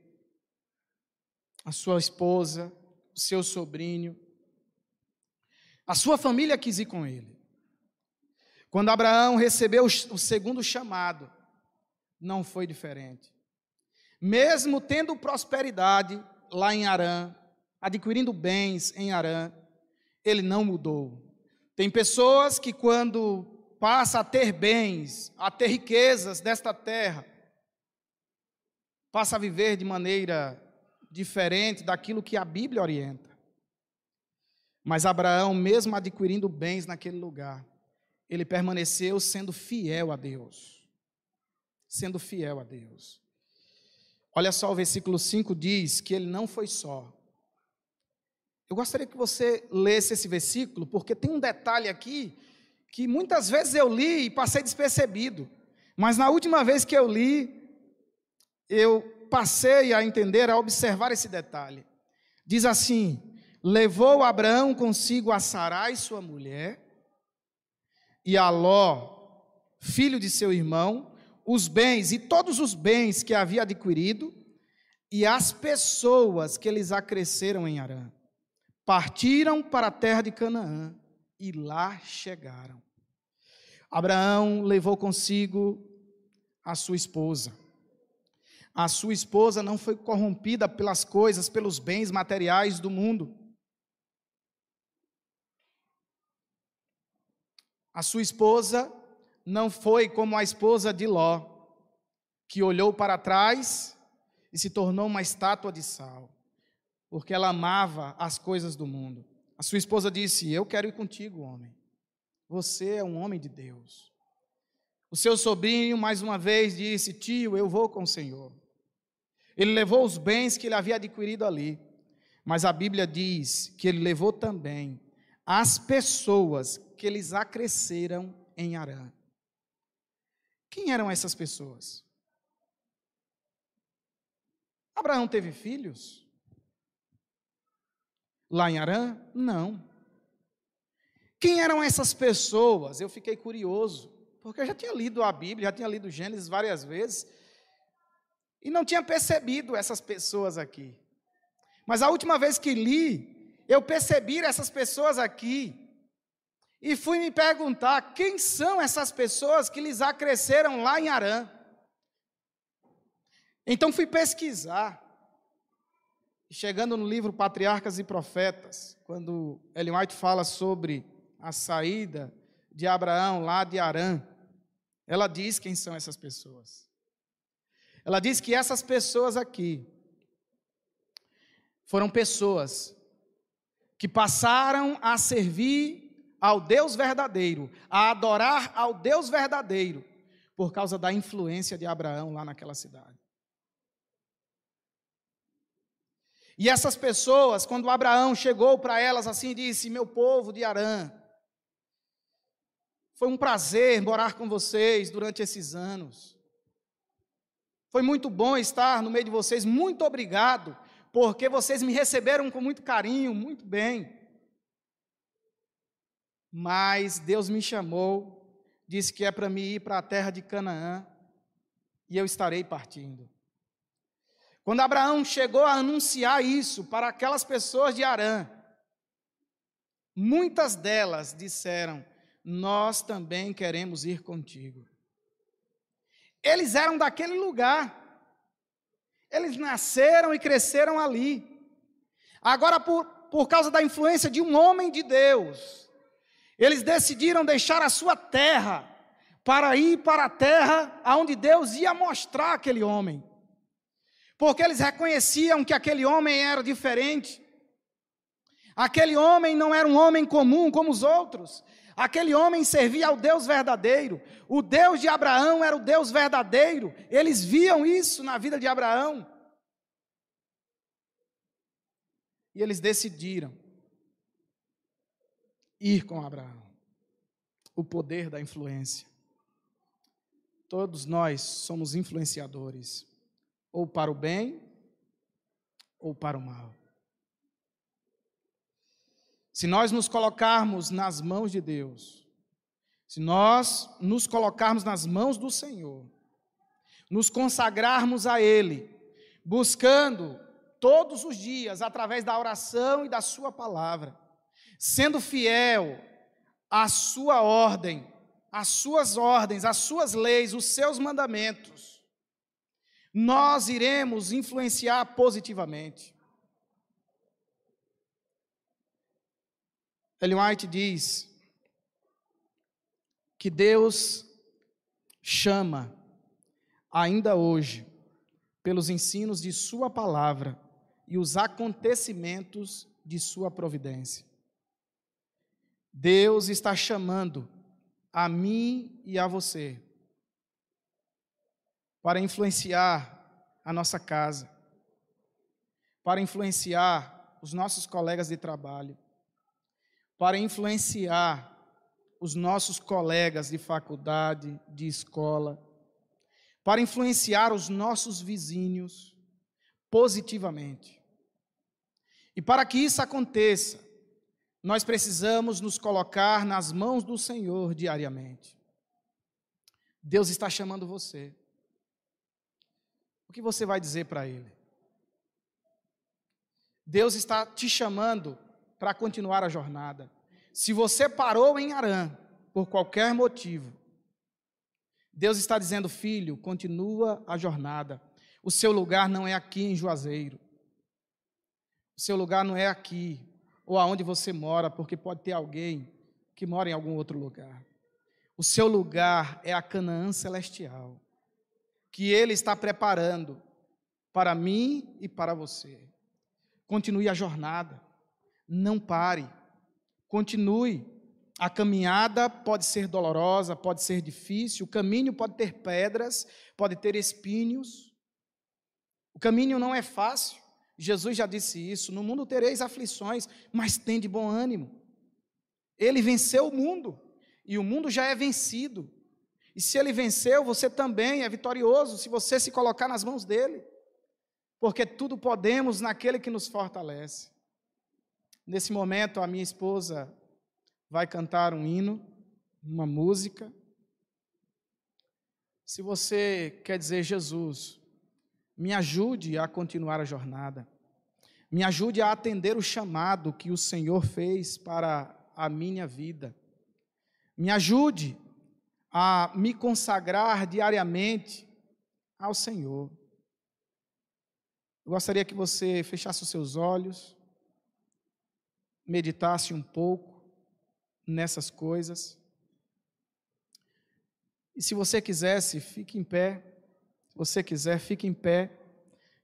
a 1.65 1.73
sua 1.73 1.99
esposa, 1.99 2.73
o 3.15 3.19
seu 3.19 3.43
sobrinho, 3.43 4.19
a 5.87 5.95
sua 5.95 6.17
família 6.17 6.59
quis 6.59 6.79
ir 6.79 6.87
com 6.87 7.07
ele. 7.07 7.39
Quando 8.71 8.89
Abraão 8.89 9.37
recebeu 9.37 9.85
o 9.85 10.19
segundo 10.19 10.63
chamado, 10.63 11.31
não 12.21 12.43
foi 12.43 12.67
diferente. 12.67 13.31
Mesmo 14.21 14.81
tendo 14.81 15.17
prosperidade 15.17 16.23
lá 16.51 16.75
em 16.75 16.87
Arã, 16.87 17.35
adquirindo 17.81 18.33
bens 18.33 18.93
em 18.97 19.13
Arã, 19.13 19.53
ele 20.25 20.41
não 20.41 20.65
mudou. 20.65 21.21
Tem 21.75 21.91
pessoas 21.91 22.59
que, 22.59 22.73
quando 22.73 23.45
passa 23.81 24.21
a 24.21 24.25
ter 24.25 24.53
bens, 24.53 25.33
a 25.37 25.51
ter 25.51 25.67
riquezas 25.67 26.41
desta 26.41 26.73
terra, 26.73 27.27
passa 29.13 29.37
a 29.37 29.39
viver 29.39 29.77
de 29.77 29.85
maneira 29.85 30.61
diferente 31.11 31.85
daquilo 31.85 32.23
que 32.23 32.37
a 32.37 32.45
Bíblia 32.45 32.83
orienta. 32.83 33.31
Mas 34.83 35.07
Abraão, 35.07 35.55
mesmo 35.55 35.95
adquirindo 35.95 36.49
bens 36.49 36.87
naquele 36.87 37.19
lugar, 37.19 37.65
ele 38.29 38.45
permaneceu 38.45 39.21
sendo 39.21 39.53
fiel 39.53 40.11
a 40.11 40.17
Deus. 40.17 40.83
Sendo 41.87 42.19
fiel 42.19 42.59
a 42.59 42.65
Deus. 42.65 43.21
Olha 44.35 44.51
só, 44.51 44.73
o 44.73 44.75
versículo 44.75 45.19
5 45.19 45.55
diz 45.55 46.01
que 46.01 46.15
ele 46.15 46.27
não 46.27 46.49
foi 46.49 46.67
só, 46.67 47.13
eu 48.73 48.77
gostaria 48.77 49.07
que 49.07 49.19
você 49.19 49.63
lesse 49.71 50.15
esse 50.15 50.27
versículo, 50.27 50.87
porque 50.87 51.15
tem 51.15 51.31
um 51.31 51.39
detalhe 51.39 51.91
aqui 51.91 52.35
que 52.91 53.07
muitas 53.07 53.51
vezes 53.51 53.75
eu 53.75 53.87
li 53.87 54.25
e 54.25 54.31
passei 54.31 54.63
despercebido, 54.63 55.47
mas 55.95 56.17
na 56.17 56.31
última 56.31 56.65
vez 56.65 56.83
que 56.83 56.97
eu 56.97 57.07
li, 57.07 57.62
eu 58.73 59.03
passei 59.31 59.93
a 59.93 60.03
entender, 60.03 60.49
a 60.49 60.59
observar 60.59 61.13
esse 61.13 61.29
detalhe. 61.29 61.85
Diz 62.47 62.65
assim: 62.65 63.21
Levou 63.63 64.23
Abraão 64.23 64.75
consigo 64.75 65.31
a 65.31 65.39
Sarai, 65.39 65.95
sua 65.95 66.21
mulher, 66.21 66.81
e 68.25 68.37
a 68.37 68.49
Ló, 68.49 69.43
filho 69.79 70.19
de 70.19 70.31
seu 70.31 70.53
irmão, 70.53 71.13
os 71.47 71.69
bens 71.69 72.13
e 72.13 72.19
todos 72.19 72.59
os 72.59 72.75
bens 72.75 73.23
que 73.23 73.35
havia 73.35 73.63
adquirido, 73.63 74.33
e 75.11 75.27
as 75.27 75.53
pessoas 75.53 76.57
que 76.57 76.69
eles 76.69 76.91
acresceram 76.91 77.69
em 77.69 77.79
Arã 77.79 78.11
partiram 78.87 79.63
para 79.63 79.89
a 79.89 79.93
terra 79.93 80.23
de 80.23 80.33
Canaã 80.33 80.95
e 81.39 81.53
lá 81.53 81.99
chegaram. 81.99 82.83
Abraão 83.91 84.63
levou 84.63 84.97
consigo 84.97 85.79
a 86.65 86.75
sua 86.75 86.97
esposa. 86.97 87.62
A 88.75 88.89
sua 88.89 89.13
esposa 89.13 89.63
não 89.63 89.77
foi 89.77 89.95
corrompida 89.97 90.69
pelas 90.69 91.05
coisas, 91.05 91.49
pelos 91.49 91.79
bens 91.79 92.11
materiais 92.11 92.81
do 92.81 92.89
mundo. 92.89 93.37
A 97.93 98.03
sua 98.03 98.23
esposa 98.23 98.91
não 99.45 99.71
foi 99.71 100.09
como 100.09 100.37
a 100.37 100.43
esposa 100.43 100.93
de 100.93 101.07
Ló, 101.07 101.47
que 102.49 102.63
olhou 102.63 102.93
para 102.93 103.19
trás 103.19 103.97
e 104.51 104.59
se 104.59 104.71
tornou 104.71 105.07
uma 105.07 105.21
estátua 105.21 105.71
de 105.71 105.83
sal, 105.83 106.31
porque 107.11 107.35
ela 107.35 107.49
amava 107.49 108.15
as 108.19 108.39
coisas 108.39 108.75
do 108.75 108.87
mundo. 108.87 109.25
A 109.59 109.63
sua 109.63 109.77
esposa 109.77 110.11
disse: 110.11 110.51
Eu 110.51 110.65
quero 110.65 110.89
ir 110.89 110.93
contigo, 110.93 111.41
homem. 111.41 111.75
Você 112.49 112.97
é 112.97 113.05
um 113.05 113.19
homem 113.19 113.39
de 113.39 113.49
Deus. 113.49 114.13
O 115.11 115.17
seu 115.17 115.37
sobrinho, 115.37 115.99
mais 115.99 116.23
uma 116.23 116.39
vez, 116.39 116.77
disse: 116.77 117.13
Tio, 117.13 117.57
eu 117.57 117.69
vou 117.69 117.89
com 117.89 118.05
o 118.05 118.07
Senhor. 118.07 118.62
Ele 119.63 119.75
levou 119.75 120.05
os 120.05 120.19
bens 120.19 120.59
que 120.59 120.67
ele 120.67 120.75
havia 120.75 120.97
adquirido 120.97 121.45
ali, 121.45 121.79
mas 122.45 122.65
a 122.65 122.73
Bíblia 122.73 123.07
diz 123.07 123.73
que 123.79 123.87
ele 123.87 124.01
levou 124.01 124.33
também 124.33 125.01
as 125.47 125.79
pessoas 125.79 126.79
que 126.99 127.07
eles 127.07 127.33
acresceram 127.33 128.35
em 128.57 128.75
Arã. 128.75 129.13
Quem 130.69 130.91
eram 130.91 131.09
essas 131.09 131.33
pessoas? 131.33 132.05
Abraão 134.97 135.29
teve 135.29 135.53
filhos? 135.53 136.27
Lá 138.51 138.69
em 138.69 138.81
Arã? 138.81 139.17
Não. 139.33 139.81
Quem 141.39 141.61
eram 141.61 141.81
essas 141.81 142.13
pessoas? 142.13 143.01
Eu 143.01 143.09
fiquei 143.09 143.37
curioso, 143.37 144.13
porque 144.43 144.61
eu 144.61 144.67
já 144.67 144.75
tinha 144.75 144.93
lido 144.93 145.23
a 145.23 145.31
Bíblia, 145.31 145.69
já 145.69 145.73
tinha 145.73 145.87
lido 145.87 146.11
Gênesis 146.11 146.49
várias 146.49 146.83
vezes, 146.83 147.25
e 148.63 148.71
não 148.71 148.85
tinha 148.85 149.03
percebido 149.03 149.75
essas 149.75 150.01
pessoas 150.01 150.57
aqui. 150.57 150.97
Mas 151.87 152.01
a 152.03 152.09
última 152.09 152.39
vez 152.39 152.59
que 152.59 152.75
li, 152.75 153.65
eu 153.69 153.83
percebi 153.83 154.39
essas 154.39 154.71
pessoas 154.71 155.19
aqui. 155.19 155.79
E 156.81 156.97
fui 156.97 157.19
me 157.19 157.31
perguntar 157.31 158.15
quem 158.15 158.39
são 158.39 158.81
essas 158.81 159.11
pessoas 159.13 159.69
que 159.69 159.81
lhes 159.81 160.01
acresceram 160.01 160.83
lá 160.83 161.01
em 161.01 161.09
Arã. 161.09 161.49
Então 163.67 163.93
fui 163.93 164.07
pesquisar. 164.07 165.01
Chegando 166.51 166.97
no 166.97 167.09
livro 167.09 167.33
Patriarcas 167.33 167.99
e 167.99 168.05
Profetas, 168.05 168.99
quando 169.05 169.59
Ellen 169.75 169.97
White 169.97 170.15
fala 170.15 170.45
sobre 170.45 171.05
a 171.41 171.51
saída 171.51 172.33
de 172.71 172.87
Abraão 172.87 173.43
lá 173.43 173.65
de 173.65 173.79
Arã, 173.79 174.23
ela 175.07 175.27
diz 175.27 175.59
quem 175.59 175.75
são 175.75 175.95
essas 175.95 176.17
pessoas. 176.17 176.92
Ela 178.05 178.21
diz 178.21 178.41
que 178.41 178.55
essas 178.55 178.83
pessoas 178.83 179.37
aqui 179.37 179.87
foram 181.85 182.09
pessoas 182.09 182.97
que 183.97 184.09
passaram 184.09 184.99
a 185.01 185.17
servir 185.17 186.37
ao 186.41 186.61
Deus 186.61 186.97
verdadeiro, 186.97 187.71
a 187.89 188.11
adorar 188.11 188.73
ao 188.75 188.93
Deus 188.93 189.29
verdadeiro, 189.29 190.05
por 190.57 190.73
causa 190.73 190.99
da 190.99 191.13
influência 191.13 191.79
de 191.79 191.87
Abraão 191.87 192.33
lá 192.33 192.45
naquela 192.45 192.75
cidade. 192.75 193.23
E 196.59 196.69
essas 196.69 196.97
pessoas, 196.97 197.65
quando 197.65 197.89
Abraão 197.89 198.35
chegou 198.35 198.79
para 198.79 199.01
elas 199.01 199.27
assim 199.27 199.51
e 199.51 199.55
disse: 199.55 199.89
Meu 199.89 200.07
povo 200.07 200.53
de 200.53 200.65
Arã, 200.65 201.11
foi 203.15 203.29
um 203.29 203.37
prazer 203.37 204.03
morar 204.03 204.35
com 204.35 204.49
vocês 204.49 205.11
durante 205.11 205.43
esses 205.43 205.75
anos. 205.75 206.37
Foi 207.93 208.01
muito 208.01 208.31
bom 208.31 208.57
estar 208.57 209.03
no 209.03 209.11
meio 209.11 209.27
de 209.27 209.31
vocês. 209.31 209.67
Muito 209.67 210.03
obrigado, 210.03 210.75
porque 211.13 211.47
vocês 211.47 211.83
me 211.83 211.93
receberam 211.93 212.51
com 212.51 212.59
muito 212.59 212.83
carinho, 212.83 213.35
muito 213.35 213.67
bem. 213.67 214.19
Mas 216.51 217.19
Deus 217.19 217.51
me 217.51 217.61
chamou, 217.61 218.51
disse 218.89 219.13
que 219.13 219.27
é 219.27 219.31
para 219.31 219.51
me 219.51 219.75
ir 219.75 219.81
para 219.81 219.99
a 219.99 220.03
terra 220.03 220.31
de 220.31 220.41
Canaã, 220.41 221.07
e 222.09 222.17
eu 222.17 222.25
estarei 222.25 222.65
partindo. 222.65 223.29
Quando 224.65 224.81
Abraão 224.81 225.23
chegou 225.23 225.65
a 225.65 225.75
anunciar 225.75 226.43
isso 226.43 226.85
para 226.85 227.09
aquelas 227.09 227.45
pessoas 227.45 227.95
de 227.95 228.03
Arã, 228.03 228.49
muitas 230.17 230.75
delas 230.75 231.35
disseram: 231.35 232.03
Nós 232.43 233.03
também 233.03 233.53
queremos 233.53 234.07
ir 234.07 234.23
contigo. 234.23 234.92
Eles 236.43 236.75
eram 236.75 236.99
daquele 236.99 237.39
lugar. 237.39 237.99
Eles 239.31 239.57
nasceram 239.57 240.35
e 240.35 240.39
cresceram 240.39 240.99
ali. 240.99 241.49
Agora, 242.41 242.81
por, 242.81 243.05
por 243.31 243.47
causa 243.47 243.71
da 243.71 243.83
influência 243.83 244.29
de 244.29 244.41
um 244.41 244.57
homem 244.57 244.91
de 244.91 245.03
Deus, 245.03 245.89
eles 246.59 246.83
decidiram 246.83 247.45
deixar 247.45 247.81
a 247.81 247.89
sua 247.89 248.17
terra 248.17 248.89
para 249.45 249.75
ir 249.77 249.99
para 249.99 250.27
a 250.27 250.29
terra 250.29 251.01
aonde 251.03 251.35
Deus 251.35 251.75
ia 251.75 251.95
mostrar 251.95 252.55
aquele 252.55 252.83
homem. 252.83 253.23
Porque 254.37 254.63
eles 254.63 254.81
reconheciam 254.81 255.65
que 255.65 255.73
aquele 255.73 256.05
homem 256.05 256.45
era 256.45 256.63
diferente. 256.63 257.41
Aquele 258.75 259.17
homem 259.17 259.55
não 259.55 259.75
era 259.75 259.87
um 259.87 259.97
homem 259.97 260.25
comum 260.25 260.71
como 260.71 260.91
os 260.91 261.03
outros. 261.03 261.63
Aquele 261.97 262.35
homem 262.35 262.65
servia 262.65 263.09
ao 263.09 263.17
Deus 263.17 263.47
verdadeiro. 263.47 264.21
O 264.49 264.63
Deus 264.63 265.01
de 265.01 265.09
Abraão 265.09 265.63
era 265.63 265.77
o 265.77 265.81
Deus 265.81 266.11
verdadeiro. 266.11 266.95
Eles 267.11 267.45
viam 267.45 267.85
isso 267.85 268.23
na 268.23 268.39
vida 268.39 268.59
de 268.59 268.67
Abraão. 268.67 269.27
E 272.55 272.63
eles 272.63 272.81
decidiram 272.81 273.53
ir 275.81 276.05
com 276.05 276.25
Abraão. 276.25 276.63
O 277.75 277.83
poder 277.83 278.29
da 278.29 278.41
influência. 278.41 279.07
Todos 280.69 281.05
nós 281.05 281.43
somos 281.43 281.95
influenciadores, 281.95 283.07
ou 283.71 283.87
para 283.87 284.11
o 284.11 284.15
bem, 284.15 284.63
ou 285.99 286.15
para 286.15 286.39
o 286.39 286.41
mal. 286.41 286.75
Se 289.53 289.67
nós 289.67 289.93
nos 289.93 290.09
colocarmos 290.09 290.91
nas 290.91 291.21
mãos 291.21 291.53
de 291.53 291.61
Deus, 291.61 292.27
se 293.07 293.21
nós 293.21 293.91
nos 294.01 294.27
colocarmos 294.27 294.85
nas 294.85 295.05
mãos 295.05 295.37
do 295.37 295.51
Senhor, 295.51 296.07
nos 297.11 297.29
consagrarmos 297.29 298.27
a 298.27 298.41
Ele, 298.41 298.89
buscando 299.45 300.41
todos 300.81 301.25
os 301.25 301.37
dias, 301.37 301.83
através 301.83 302.25
da 302.25 302.39
oração 302.39 303.05
e 303.05 303.09
da 303.09 303.21
Sua 303.21 303.53
palavra, 303.53 304.19
sendo 304.79 305.21
fiel 305.21 306.03
à 306.71 306.89
Sua 306.89 307.43
ordem, 307.43 308.11
às 308.51 308.69
Suas 308.69 309.19
ordens, 309.19 309.67
às 309.67 309.77
Suas 309.77 310.15
leis, 310.15 310.55
os 310.55 310.65
Seus 310.65 310.99
mandamentos, 310.99 312.03
nós 313.13 313.69
iremos 313.69 314.33
influenciar 314.33 315.05
positivamente. 315.15 316.15
Ellen 320.23 320.39
White 320.39 320.69
diz 320.69 321.29
que 323.37 323.51
Deus 323.51 324.25
chama 325.21 325.93
ainda 326.93 327.35
hoje 327.35 327.85
pelos 328.63 328.89
ensinos 328.89 329.43
de 329.43 329.53
Sua 329.53 329.91
palavra 329.91 330.57
e 331.09 331.19
os 331.19 331.37
acontecimentos 331.37 332.87
de 333.05 333.19
Sua 333.19 333.51
providência. 333.51 334.25
Deus 335.93 336.49
está 336.49 336.77
chamando 336.77 337.49
a 338.13 338.29
mim 338.29 339.03
e 339.05 339.19
a 339.19 339.27
você 339.27 339.83
para 342.01 342.21
influenciar 342.21 343.59
a 343.65 343.73
nossa 343.73 343.99
casa, 343.99 344.49
para 346.05 346.21
influenciar 346.21 347.39
os 347.43 347.53
nossos 347.53 347.89
colegas 347.89 348.29
de 348.29 348.37
trabalho, 348.37 348.97
para 350.23 350.39
influenciar 350.39 351.53
os 352.21 352.37
nossos 352.37 352.79
colegas 352.79 353.49
de 353.49 353.59
faculdade, 353.59 354.57
de 354.69 354.87
escola, 354.87 355.61
para 356.63 356.81
influenciar 356.81 357.53
os 357.53 357.69
nossos 357.69 358.21
vizinhos 358.21 359.17
positivamente. 359.91 361.03
E 362.37 362.41
para 362.41 362.65
que 362.65 362.79
isso 362.79 363.03
aconteça, 363.03 363.81
nós 364.63 364.85
precisamos 364.85 365.61
nos 365.61 365.77
colocar 365.77 366.47
nas 366.47 366.71
mãos 366.71 367.03
do 367.03 367.19
Senhor 367.19 367.75
diariamente. 367.75 368.57
Deus 370.01 370.29
está 370.29 370.49
chamando 370.49 370.87
você. 370.87 371.35
O 373.29 373.33
que 373.33 373.43
você 373.43 373.67
vai 373.67 373.81
dizer 373.81 374.05
para 374.05 374.25
Ele? 374.29 374.53
Deus 376.87 377.17
está 377.17 377.45
te 377.45 377.69
chamando 377.69 378.39
para 378.83 378.93
continuar 378.93 379.45
a 379.45 379.49
jornada. 379.49 380.11
Se 380.53 380.73
você 380.73 381.09
parou 381.09 381.57
em 381.57 381.73
Arã 381.73 382.11
por 382.53 382.67
qualquer 382.67 383.15
motivo, 383.15 383.73
Deus 385.13 385.39
está 385.39 385.57
dizendo, 385.57 385.89
filho, 385.89 386.37
continua 386.37 387.23
a 387.25 387.39
jornada. 387.39 388.03
O 388.43 388.51
seu 388.51 388.73
lugar 388.73 389.09
não 389.09 389.25
é 389.25 389.35
aqui 389.35 389.63
em 389.63 389.77
Juazeiro. 389.77 390.37
O 391.97 392.01
seu 392.01 392.17
lugar 392.17 392.45
não 392.45 392.57
é 392.57 392.67
aqui 392.67 393.21
ou 393.65 393.79
aonde 393.79 394.03
você 394.03 394.33
mora, 394.33 394.69
porque 394.69 394.97
pode 394.97 395.21
ter 395.21 395.31
alguém 395.31 395.89
que 396.35 396.45
mora 396.45 396.69
em 396.69 396.73
algum 396.73 396.97
outro 396.97 397.17
lugar. 397.17 397.65
O 398.37 398.43
seu 398.43 398.67
lugar 398.67 399.41
é 399.45 399.53
a 399.53 399.63
Canaã 399.63 400.11
celestial, 400.11 401.01
que 401.93 402.11
ele 402.11 402.33
está 402.33 402.57
preparando 402.57 403.41
para 404.13 404.35
mim 404.35 404.97
e 404.99 405.07
para 405.07 405.35
você. 405.35 405.79
Continue 406.67 407.09
a 407.09 407.15
jornada. 407.15 407.92
Não 408.49 408.79
pare. 408.79 409.29
Continue. 410.09 410.87
A 411.39 411.51
caminhada 411.51 412.31
pode 412.31 412.65
ser 412.65 412.87
dolorosa, 412.87 413.57
pode 413.57 413.83
ser 413.83 414.01
difícil, 414.01 414.65
o 414.65 414.69
caminho 414.69 415.13
pode 415.13 415.35
ter 415.35 415.55
pedras, 415.55 416.27
pode 416.57 416.77
ter 416.77 416.95
espinhos. 416.95 417.93
O 419.15 419.19
caminho 419.19 419.59
não 419.59 419.75
é 419.75 419.83
fácil. 419.83 420.41
Jesus 420.79 421.17
já 421.17 421.27
disse 421.27 421.59
isso: 421.59 421.91
no 421.93 422.03
mundo 422.03 422.27
tereis 422.27 422.61
aflições, 422.61 423.29
mas 423.53 423.77
tem 423.77 423.99
de 423.99 424.07
bom 424.07 424.29
ânimo. 424.29 424.81
Ele 425.79 426.01
venceu 426.01 426.47
o 426.47 426.55
mundo 426.55 427.01
e 427.45 427.59
o 427.59 427.65
mundo 427.65 427.91
já 427.91 428.05
é 428.05 428.15
vencido. 428.15 428.89
E 429.55 429.61
se 429.61 429.77
ele 429.77 429.93
venceu, 429.93 430.45
você 430.45 430.71
também 430.71 431.25
é 431.25 431.29
vitorioso 431.29 431.99
se 431.99 432.09
você 432.09 432.39
se 432.39 432.51
colocar 432.51 432.87
nas 432.87 433.03
mãos 433.03 433.25
dele. 433.25 433.65
Porque 434.61 434.87
tudo 434.87 435.19
podemos 435.19 435.81
naquele 435.81 436.21
que 436.21 436.31
nos 436.31 436.47
fortalece. 436.47 437.32
Nesse 438.47 438.73
momento, 438.73 439.21
a 439.21 439.27
minha 439.27 439.43
esposa 439.43 440.13
vai 440.91 441.07
cantar 441.07 441.55
um 441.55 441.65
hino, 441.65 442.05
uma 442.63 442.87
música. 442.87 443.53
Se 445.65 445.81
você 445.81 446.61
quer 446.65 446.79
dizer, 446.79 447.03
Jesus, 447.03 447.81
me 448.57 448.73
ajude 448.73 449.39
a 449.39 449.49
continuar 449.49 450.01
a 450.01 450.05
jornada. 450.05 450.69
Me 451.51 451.63
ajude 451.63 452.01
a 452.01 452.13
atender 452.13 452.57
o 452.57 452.63
chamado 452.63 453.33
que 453.33 453.51
o 453.51 453.57
Senhor 453.57 454.05
fez 454.05 454.59
para 454.59 455.15
a 455.37 455.49
minha 455.49 455.87
vida. 455.87 456.35
Me 457.37 457.51
ajude 457.51 458.17
a 458.91 459.33
me 459.35 459.55
consagrar 459.55 460.47
diariamente 460.47 461.49
ao 462.19 462.35
Senhor. 462.35 462.91
Eu 464.85 464.93
gostaria 464.93 465.25
que 465.25 465.35
você 465.35 465.83
fechasse 465.83 466.23
os 466.23 466.29
seus 466.29 466.57
olhos, 466.57 467.17
meditasse 468.87 469.53
um 469.55 469.63
pouco 469.63 470.23
nessas 471.07 471.51
coisas. 471.51 472.19
E 474.55 474.63
se 474.63 474.75
você 474.75 475.01
quisesse, 475.01 475.61
fique 475.61 475.99
em 475.99 476.05
pé 476.05 476.53
se 477.13 477.19
você 477.19 477.43
quiser, 477.43 477.79
fique 477.79 478.07
em 478.07 478.15
pé, 478.15 478.51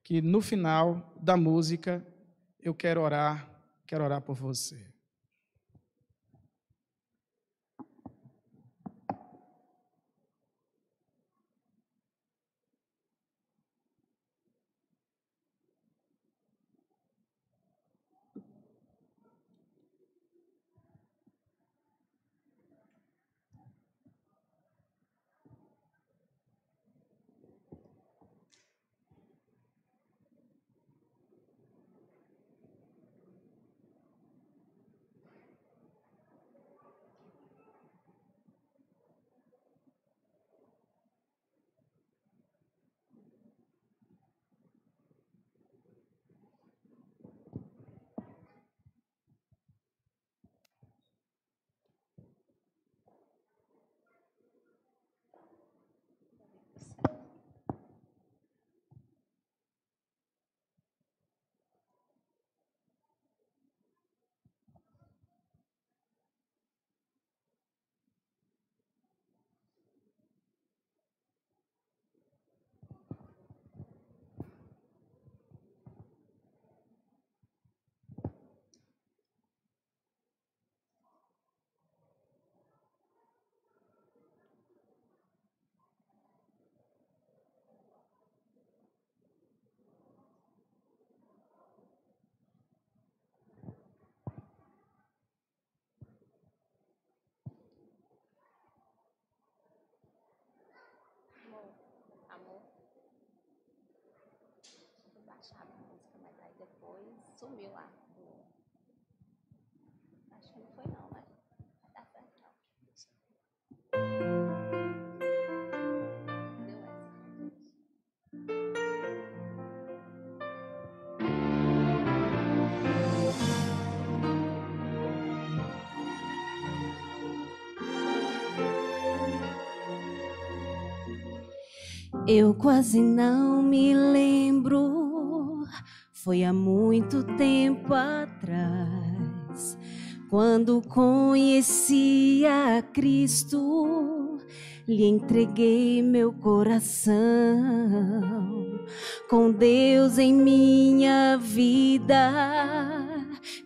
que 0.05 0.21
no 0.21 0.43
final 0.43 1.11
da 1.23 1.39
música 1.39 2.07
eu 2.61 2.75
quero 2.75 3.01
orar, 3.01 3.51
quero 3.87 4.05
orar 4.05 4.21
por 4.21 4.37
você. 4.37 4.79
Sumiu 107.37 107.71
lá. 107.73 107.89
Acho 110.37 110.53
que 110.53 110.59
não 110.61 110.67
foi 110.75 110.85
não? 110.87 111.09
Vai 111.11 111.23
dar 111.95 112.07
certo 112.13 112.35
não. 112.41 112.51
Deu 116.67 116.79
essa. 116.85 116.99
Eu 132.27 132.55
quase 132.55 133.01
não 133.01 133.63
me 133.63 133.95
lembro 133.95 134.98
foi 136.29 136.45
há 136.45 136.53
muito 136.53 137.25
tempo 137.39 137.95
atrás, 137.95 139.79
quando 140.29 140.83
conheci 140.83 142.43
a 142.45 142.83
Cristo, 142.83 144.37
lhe 144.87 145.07
entreguei 145.07 146.03
meu 146.03 146.31
coração. 146.31 147.17
Com 149.31 149.51
Deus 149.51 150.19
em 150.19 150.35
minha 150.35 151.39
vida, 151.39 153.18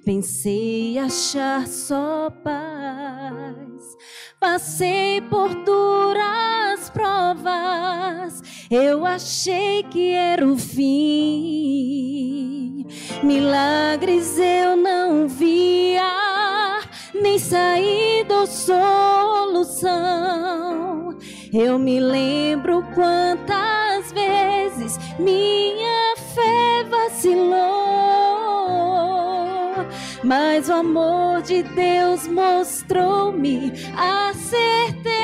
pensei 0.05 0.99
achar 0.99 1.67
só 1.67 2.31
paz. 2.43 3.97
Passei 4.41 5.21
por 5.23 5.55
duras 5.65 6.91
provas, 6.91 8.43
eu 8.71 9.07
achei 9.07 9.85
que 9.85 10.11
era 10.11 10.45
o 10.47 10.59
fim 10.59 11.53
Milagres 13.23 14.39
eu 14.39 14.77
não 14.77 15.29
via, 15.29 16.81
nem 17.15 17.39
saída 17.39 18.41
ou 18.41 18.47
solução. 18.47 19.93
Eu 21.53 21.79
me 21.79 22.01
lembro 22.01 22.83
quantas 22.95 24.11
vezes 24.13 24.99
minha 25.19 26.17
fé 26.35 26.83
vacilou, 26.91 27.53
mas 30.25 30.69
o 30.69 30.75
amor 30.75 31.43
de 31.43 31.63
Deus 31.63 32.27
mostrou-me 32.29 33.73
a 33.97 34.33
certeza 34.35 35.23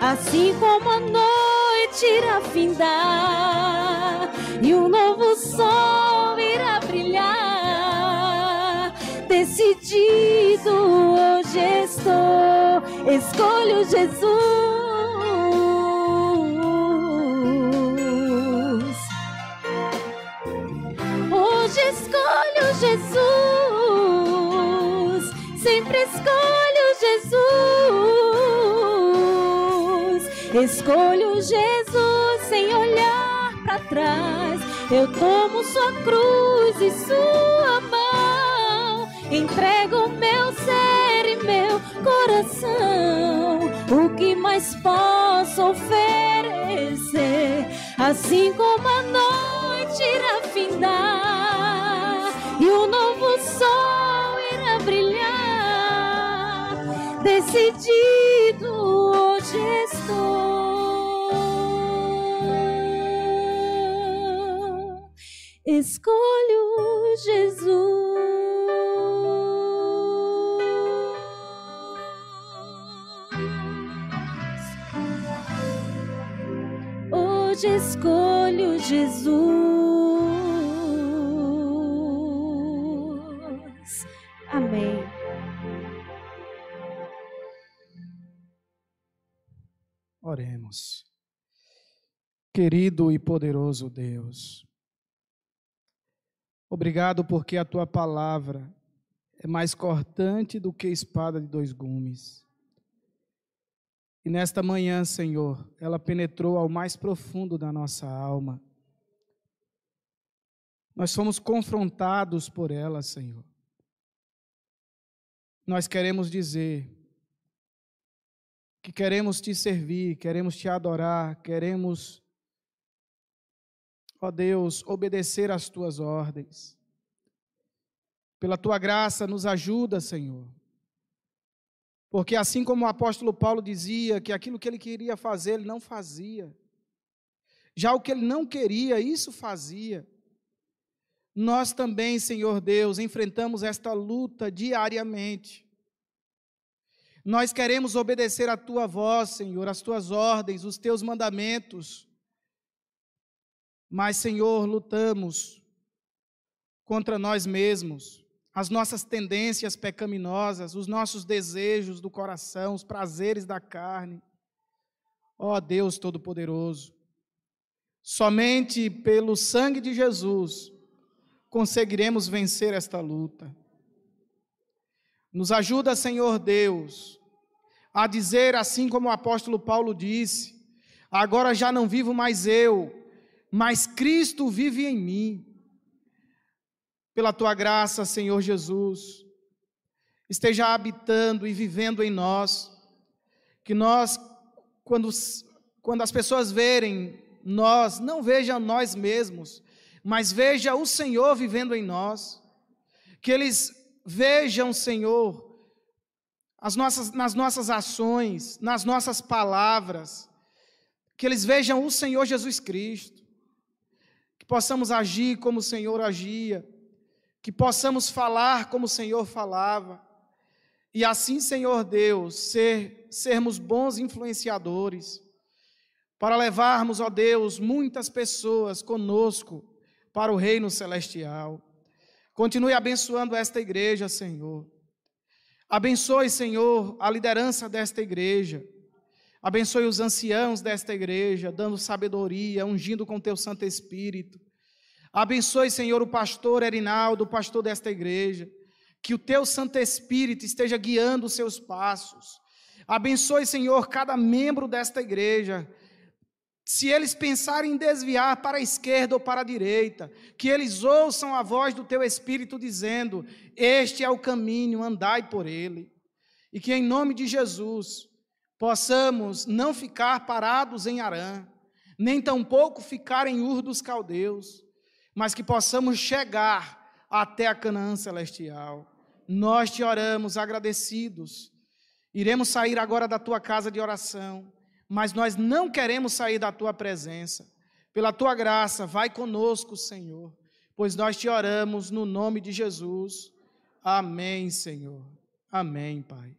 Assim 0.00 0.54
como 0.60 0.88
a 0.88 1.00
noite 1.00 2.06
irá 2.06 2.40
findar 2.52 4.30
e 4.62 4.72
um 4.72 4.88
novo 4.88 5.34
sol 5.34 6.38
irá 6.38 6.78
brilhar. 6.80 7.26
Decidido 9.26 10.70
hoje 10.70 11.58
estou, 11.82 12.82
escolho 13.12 13.84
Jesus. 13.84 14.65
Escolho 30.62 31.34
Jesus 31.34 32.42
sem 32.48 32.74
olhar 32.74 33.52
para 33.62 33.78
trás. 33.78 34.58
Eu 34.90 35.06
tomo 35.12 35.62
sua 35.62 35.92
cruz 36.02 36.80
e 36.80 36.90
sua 37.04 37.80
mão. 37.82 39.06
Entrego 39.30 40.08
meu 40.08 40.52
ser 40.54 41.26
e 41.26 41.36
meu 41.44 41.78
coração. 42.02 43.70
O 43.90 44.08
que 44.16 44.34
mais 44.34 44.74
posso 44.76 45.72
oferecer? 45.72 47.66
Assim 47.98 48.54
como 48.54 48.88
a 48.88 49.02
noite 49.02 50.02
irá 50.02 50.40
findar 50.54 52.32
e 52.58 52.64
um 52.64 52.86
novo 52.86 53.38
sol 53.40 54.38
irá 54.52 54.78
brilhar. 54.78 55.26
Decidido 57.22 58.72
hoje 58.72 59.58
estou. 59.84 60.45
Escolho 65.78 67.16
Jesus. 67.22 67.66
Hoje 77.12 77.76
escolho 77.76 78.78
Jesus. 78.78 79.26
Amém. 84.48 85.04
Oremos. 90.22 91.04
Querido 92.54 93.12
e 93.12 93.18
poderoso 93.18 93.90
Deus, 93.90 94.65
obrigado 96.68 97.24
porque 97.24 97.56
a 97.56 97.64
tua 97.64 97.86
palavra 97.86 98.74
é 99.38 99.46
mais 99.46 99.74
cortante 99.74 100.58
do 100.58 100.72
que 100.72 100.88
espada 100.88 101.40
de 101.40 101.46
dois 101.46 101.72
gumes. 101.72 102.44
E 104.24 104.28
nesta 104.28 104.62
manhã, 104.62 105.04
Senhor, 105.04 105.64
ela 105.80 105.98
penetrou 105.98 106.56
ao 106.56 106.68
mais 106.68 106.96
profundo 106.96 107.56
da 107.56 107.72
nossa 107.72 108.08
alma. 108.08 108.60
Nós 110.96 111.10
somos 111.10 111.38
confrontados 111.38 112.48
por 112.48 112.70
ela, 112.70 113.02
Senhor. 113.02 113.44
Nós 115.66 115.86
queremos 115.86 116.30
dizer 116.30 116.90
que 118.82 118.92
queremos 118.92 119.40
te 119.40 119.54
servir, 119.54 120.16
queremos 120.16 120.56
te 120.56 120.68
adorar, 120.68 121.42
queremos, 121.42 122.22
ó 124.26 124.30
Deus, 124.30 124.82
obedecer 124.86 125.50
às 125.50 125.68
tuas 125.68 126.00
ordens. 126.00 126.76
Pela 128.38 128.58
tua 128.58 128.78
graça, 128.78 129.26
nos 129.26 129.46
ajuda, 129.46 130.00
Senhor. 130.00 130.46
Porque 132.10 132.36
assim 132.36 132.64
como 132.64 132.84
o 132.84 132.88
apóstolo 132.88 133.32
Paulo 133.32 133.62
dizia 133.62 134.20
que 134.20 134.32
aquilo 134.32 134.58
que 134.58 134.68
ele 134.68 134.78
queria 134.78 135.16
fazer, 135.16 135.52
ele 135.54 135.64
não 135.64 135.80
fazia. 135.80 136.54
Já 137.74 137.92
o 137.92 138.00
que 138.00 138.10
ele 138.10 138.22
não 138.22 138.46
queria, 138.46 139.00
isso 139.00 139.30
fazia. 139.30 140.06
Nós 141.34 141.72
também, 141.72 142.18
Senhor 142.18 142.60
Deus, 142.60 142.98
enfrentamos 142.98 143.62
esta 143.62 143.92
luta 143.92 144.50
diariamente. 144.50 145.66
Nós 147.24 147.52
queremos 147.52 147.94
obedecer 147.96 148.48
a 148.48 148.56
tua 148.56 148.86
voz, 148.86 149.30
Senhor, 149.30 149.68
as 149.68 149.82
tuas 149.82 150.10
ordens, 150.10 150.64
os 150.64 150.78
teus 150.78 151.02
mandamentos. 151.02 152.05
Mas, 153.88 154.16
Senhor, 154.16 154.66
lutamos 154.66 155.62
contra 156.84 157.18
nós 157.18 157.46
mesmos, 157.46 158.24
as 158.54 158.70
nossas 158.70 159.04
tendências 159.04 159.76
pecaminosas, 159.76 160.74
os 160.74 160.86
nossos 160.86 161.24
desejos 161.24 162.00
do 162.00 162.08
coração, 162.08 162.74
os 162.74 162.84
prazeres 162.84 163.44
da 163.44 163.60
carne. 163.60 164.22
Ó 165.38 165.60
Deus 165.60 165.98
Todo-Poderoso, 165.98 166.94
somente 168.00 168.88
pelo 168.88 169.36
sangue 169.36 169.80
de 169.80 169.92
Jesus 169.92 170.72
conseguiremos 171.50 172.28
vencer 172.28 172.72
esta 172.72 173.00
luta. 173.00 173.54
Nos 175.30 175.52
ajuda, 175.52 175.94
Senhor 175.94 176.38
Deus, 176.38 177.20
a 177.92 178.06
dizer 178.06 178.54
assim 178.54 178.88
como 178.88 179.08
o 179.08 179.12
apóstolo 179.12 179.58
Paulo 179.58 179.94
disse: 179.94 180.54
agora 181.10 181.54
já 181.54 181.70
não 181.70 181.86
vivo 181.86 182.14
mais 182.14 182.46
eu, 182.46 183.05
mas 183.50 183.86
Cristo 183.86 184.48
vive 184.48 184.86
em 184.86 184.96
mim. 184.96 185.46
Pela 187.14 187.32
tua 187.32 187.54
graça, 187.54 188.04
Senhor 188.04 188.40
Jesus, 188.42 189.24
esteja 190.28 190.66
habitando 190.66 191.46
e 191.46 191.52
vivendo 191.52 192.02
em 192.02 192.10
nós, 192.10 192.70
que 193.64 193.72
nós, 193.72 194.20
quando, 194.84 195.08
quando 195.80 196.02
as 196.02 196.12
pessoas 196.12 196.52
verem 196.52 197.22
nós, 197.42 197.98
não 197.98 198.22
vejam 198.22 198.60
nós 198.60 198.94
mesmos, 198.94 199.62
mas 200.04 200.30
veja 200.30 200.74
o 200.74 200.84
Senhor 200.84 201.34
vivendo 201.34 201.74
em 201.74 201.82
nós, 201.82 202.42
que 203.20 203.32
eles 203.32 203.72
vejam, 204.04 204.72
Senhor, 204.72 205.46
as 206.58 206.76
nossas, 206.76 207.12
nas 207.12 207.34
nossas 207.34 207.70
ações, 207.70 208.58
nas 208.60 208.84
nossas 208.84 209.20
palavras, 209.20 210.28
que 211.16 211.26
eles 211.26 211.44
vejam 211.44 211.84
o 211.84 211.90
Senhor 211.90 212.24
Jesus 212.24 212.60
Cristo, 212.60 213.25
que 214.46 214.48
possamos 214.48 214.92
agir 214.92 215.38
como 215.38 215.58
o 215.58 215.62
Senhor 215.62 216.00
agia, 216.00 216.64
que 217.42 217.50
possamos 217.50 218.08
falar 218.08 218.70
como 218.70 218.86
o 218.86 218.88
Senhor 218.88 219.26
falava, 219.26 220.00
e 220.94 221.04
assim, 221.04 221.40
Senhor 221.40 221.82
Deus, 221.82 222.36
ser, 222.36 223.08
sermos 223.10 223.58
bons 223.58 223.98
influenciadores, 223.98 225.20
para 226.16 226.36
levarmos, 226.36 227.00
ó 227.00 227.10
Deus, 227.10 227.58
muitas 227.58 228.08
pessoas 228.08 228.82
conosco 228.82 229.64
para 230.12 230.32
o 230.32 230.36
reino 230.36 230.70
celestial. 230.70 231.60
Continue 232.32 232.72
abençoando 232.72 233.34
esta 233.34 233.60
igreja, 233.60 234.08
Senhor. 234.08 234.64
Abençoe, 235.68 236.30
Senhor, 236.30 236.96
a 237.00 237.10
liderança 237.10 237.68
desta 237.68 238.00
igreja. 238.00 238.64
Abençoe 239.42 239.84
os 239.84 240.00
anciãos 240.00 240.60
desta 240.60 240.94
igreja, 240.94 241.52
dando 241.52 241.78
sabedoria, 241.78 242.66
ungindo 242.66 243.06
com 243.06 243.20
teu 243.20 243.36
Santo 243.36 243.64
Espírito. 243.64 244.38
Abençoe, 245.12 245.70
Senhor, 245.70 246.02
o 246.02 246.06
pastor 246.06 246.62
Erinaldo, 246.62 247.24
o 247.24 247.26
pastor 247.26 247.62
desta 247.62 247.90
igreja. 247.90 248.48
Que 249.02 249.14
o 249.14 249.18
teu 249.18 249.46
Santo 249.46 249.78
Espírito 249.78 250.44
esteja 250.44 250.76
guiando 250.76 251.26
os 251.26 251.32
seus 251.32 251.60
passos. 251.60 252.38
Abençoe, 252.88 253.46
Senhor, 253.46 253.88
cada 253.88 254.16
membro 254.16 254.66
desta 254.66 255.00
igreja. 255.00 255.68
Se 256.64 256.88
eles 256.88 257.14
pensarem 257.14 257.72
em 257.72 257.76
desviar 257.76 258.42
para 258.42 258.58
a 258.58 258.60
esquerda 258.60 259.14
ou 259.14 259.20
para 259.20 259.42
a 259.42 259.44
direita, 259.44 260.10
que 260.36 260.48
eles 260.48 260.82
ouçam 260.82 261.32
a 261.34 261.42
voz 261.42 261.72
do 261.72 261.84
teu 261.84 262.02
Espírito 262.02 262.58
dizendo: 262.58 263.24
Este 263.56 264.02
é 264.02 264.10
o 264.10 264.18
caminho, 264.18 264.82
andai 264.82 265.28
por 265.30 265.46
ele. 265.46 265.88
E 266.52 266.58
que 266.58 266.74
em 266.74 266.82
nome 266.82 267.14
de 267.14 267.26
Jesus 267.26 268.05
possamos 268.58 269.46
não 269.46 269.72
ficar 269.74 270.26
parados 270.26 270.86
em 270.86 271.00
Arã, 271.00 271.46
nem 271.98 272.20
tampouco 272.20 272.80
ficar 272.80 273.26
em 273.26 273.40
Ur 273.40 273.62
dos 273.62 273.80
Caldeus, 273.80 274.64
mas 275.14 275.34
que 275.34 275.42
possamos 275.42 275.98
chegar 275.98 276.92
até 277.08 277.46
a 277.46 277.54
Canaã 277.54 277.96
celestial. 277.96 278.90
Nós 279.28 279.70
te 279.70 279.82
oramos 279.82 280.36
agradecidos. 280.36 281.50
Iremos 282.14 282.48
sair 282.48 282.78
agora 282.78 283.06
da 283.06 283.18
tua 283.18 283.40
casa 283.40 283.70
de 283.70 283.80
oração 283.80 284.52
mas 284.88 285.12
nós 285.12 285.36
não 285.36 285.70
queremos 285.70 286.12
sair 286.12 286.38
da 286.38 286.52
tua 286.52 286.72
presença. 286.72 287.46
Pela 287.92 288.12
tua 288.12 288.34
graça, 288.34 288.86
vai 288.86 289.08
conosco, 289.08 289.76
Senhor, 289.76 290.32
pois 290.76 290.94
nós 290.94 291.16
te 291.16 291.28
oramos 291.28 291.90
no 291.90 292.04
nome 292.04 292.40
de 292.40 292.52
Jesus. 292.52 293.32
Amém, 293.82 294.50
Senhor. 294.50 295.04
Amém, 295.50 296.02
Pai. 296.02 296.36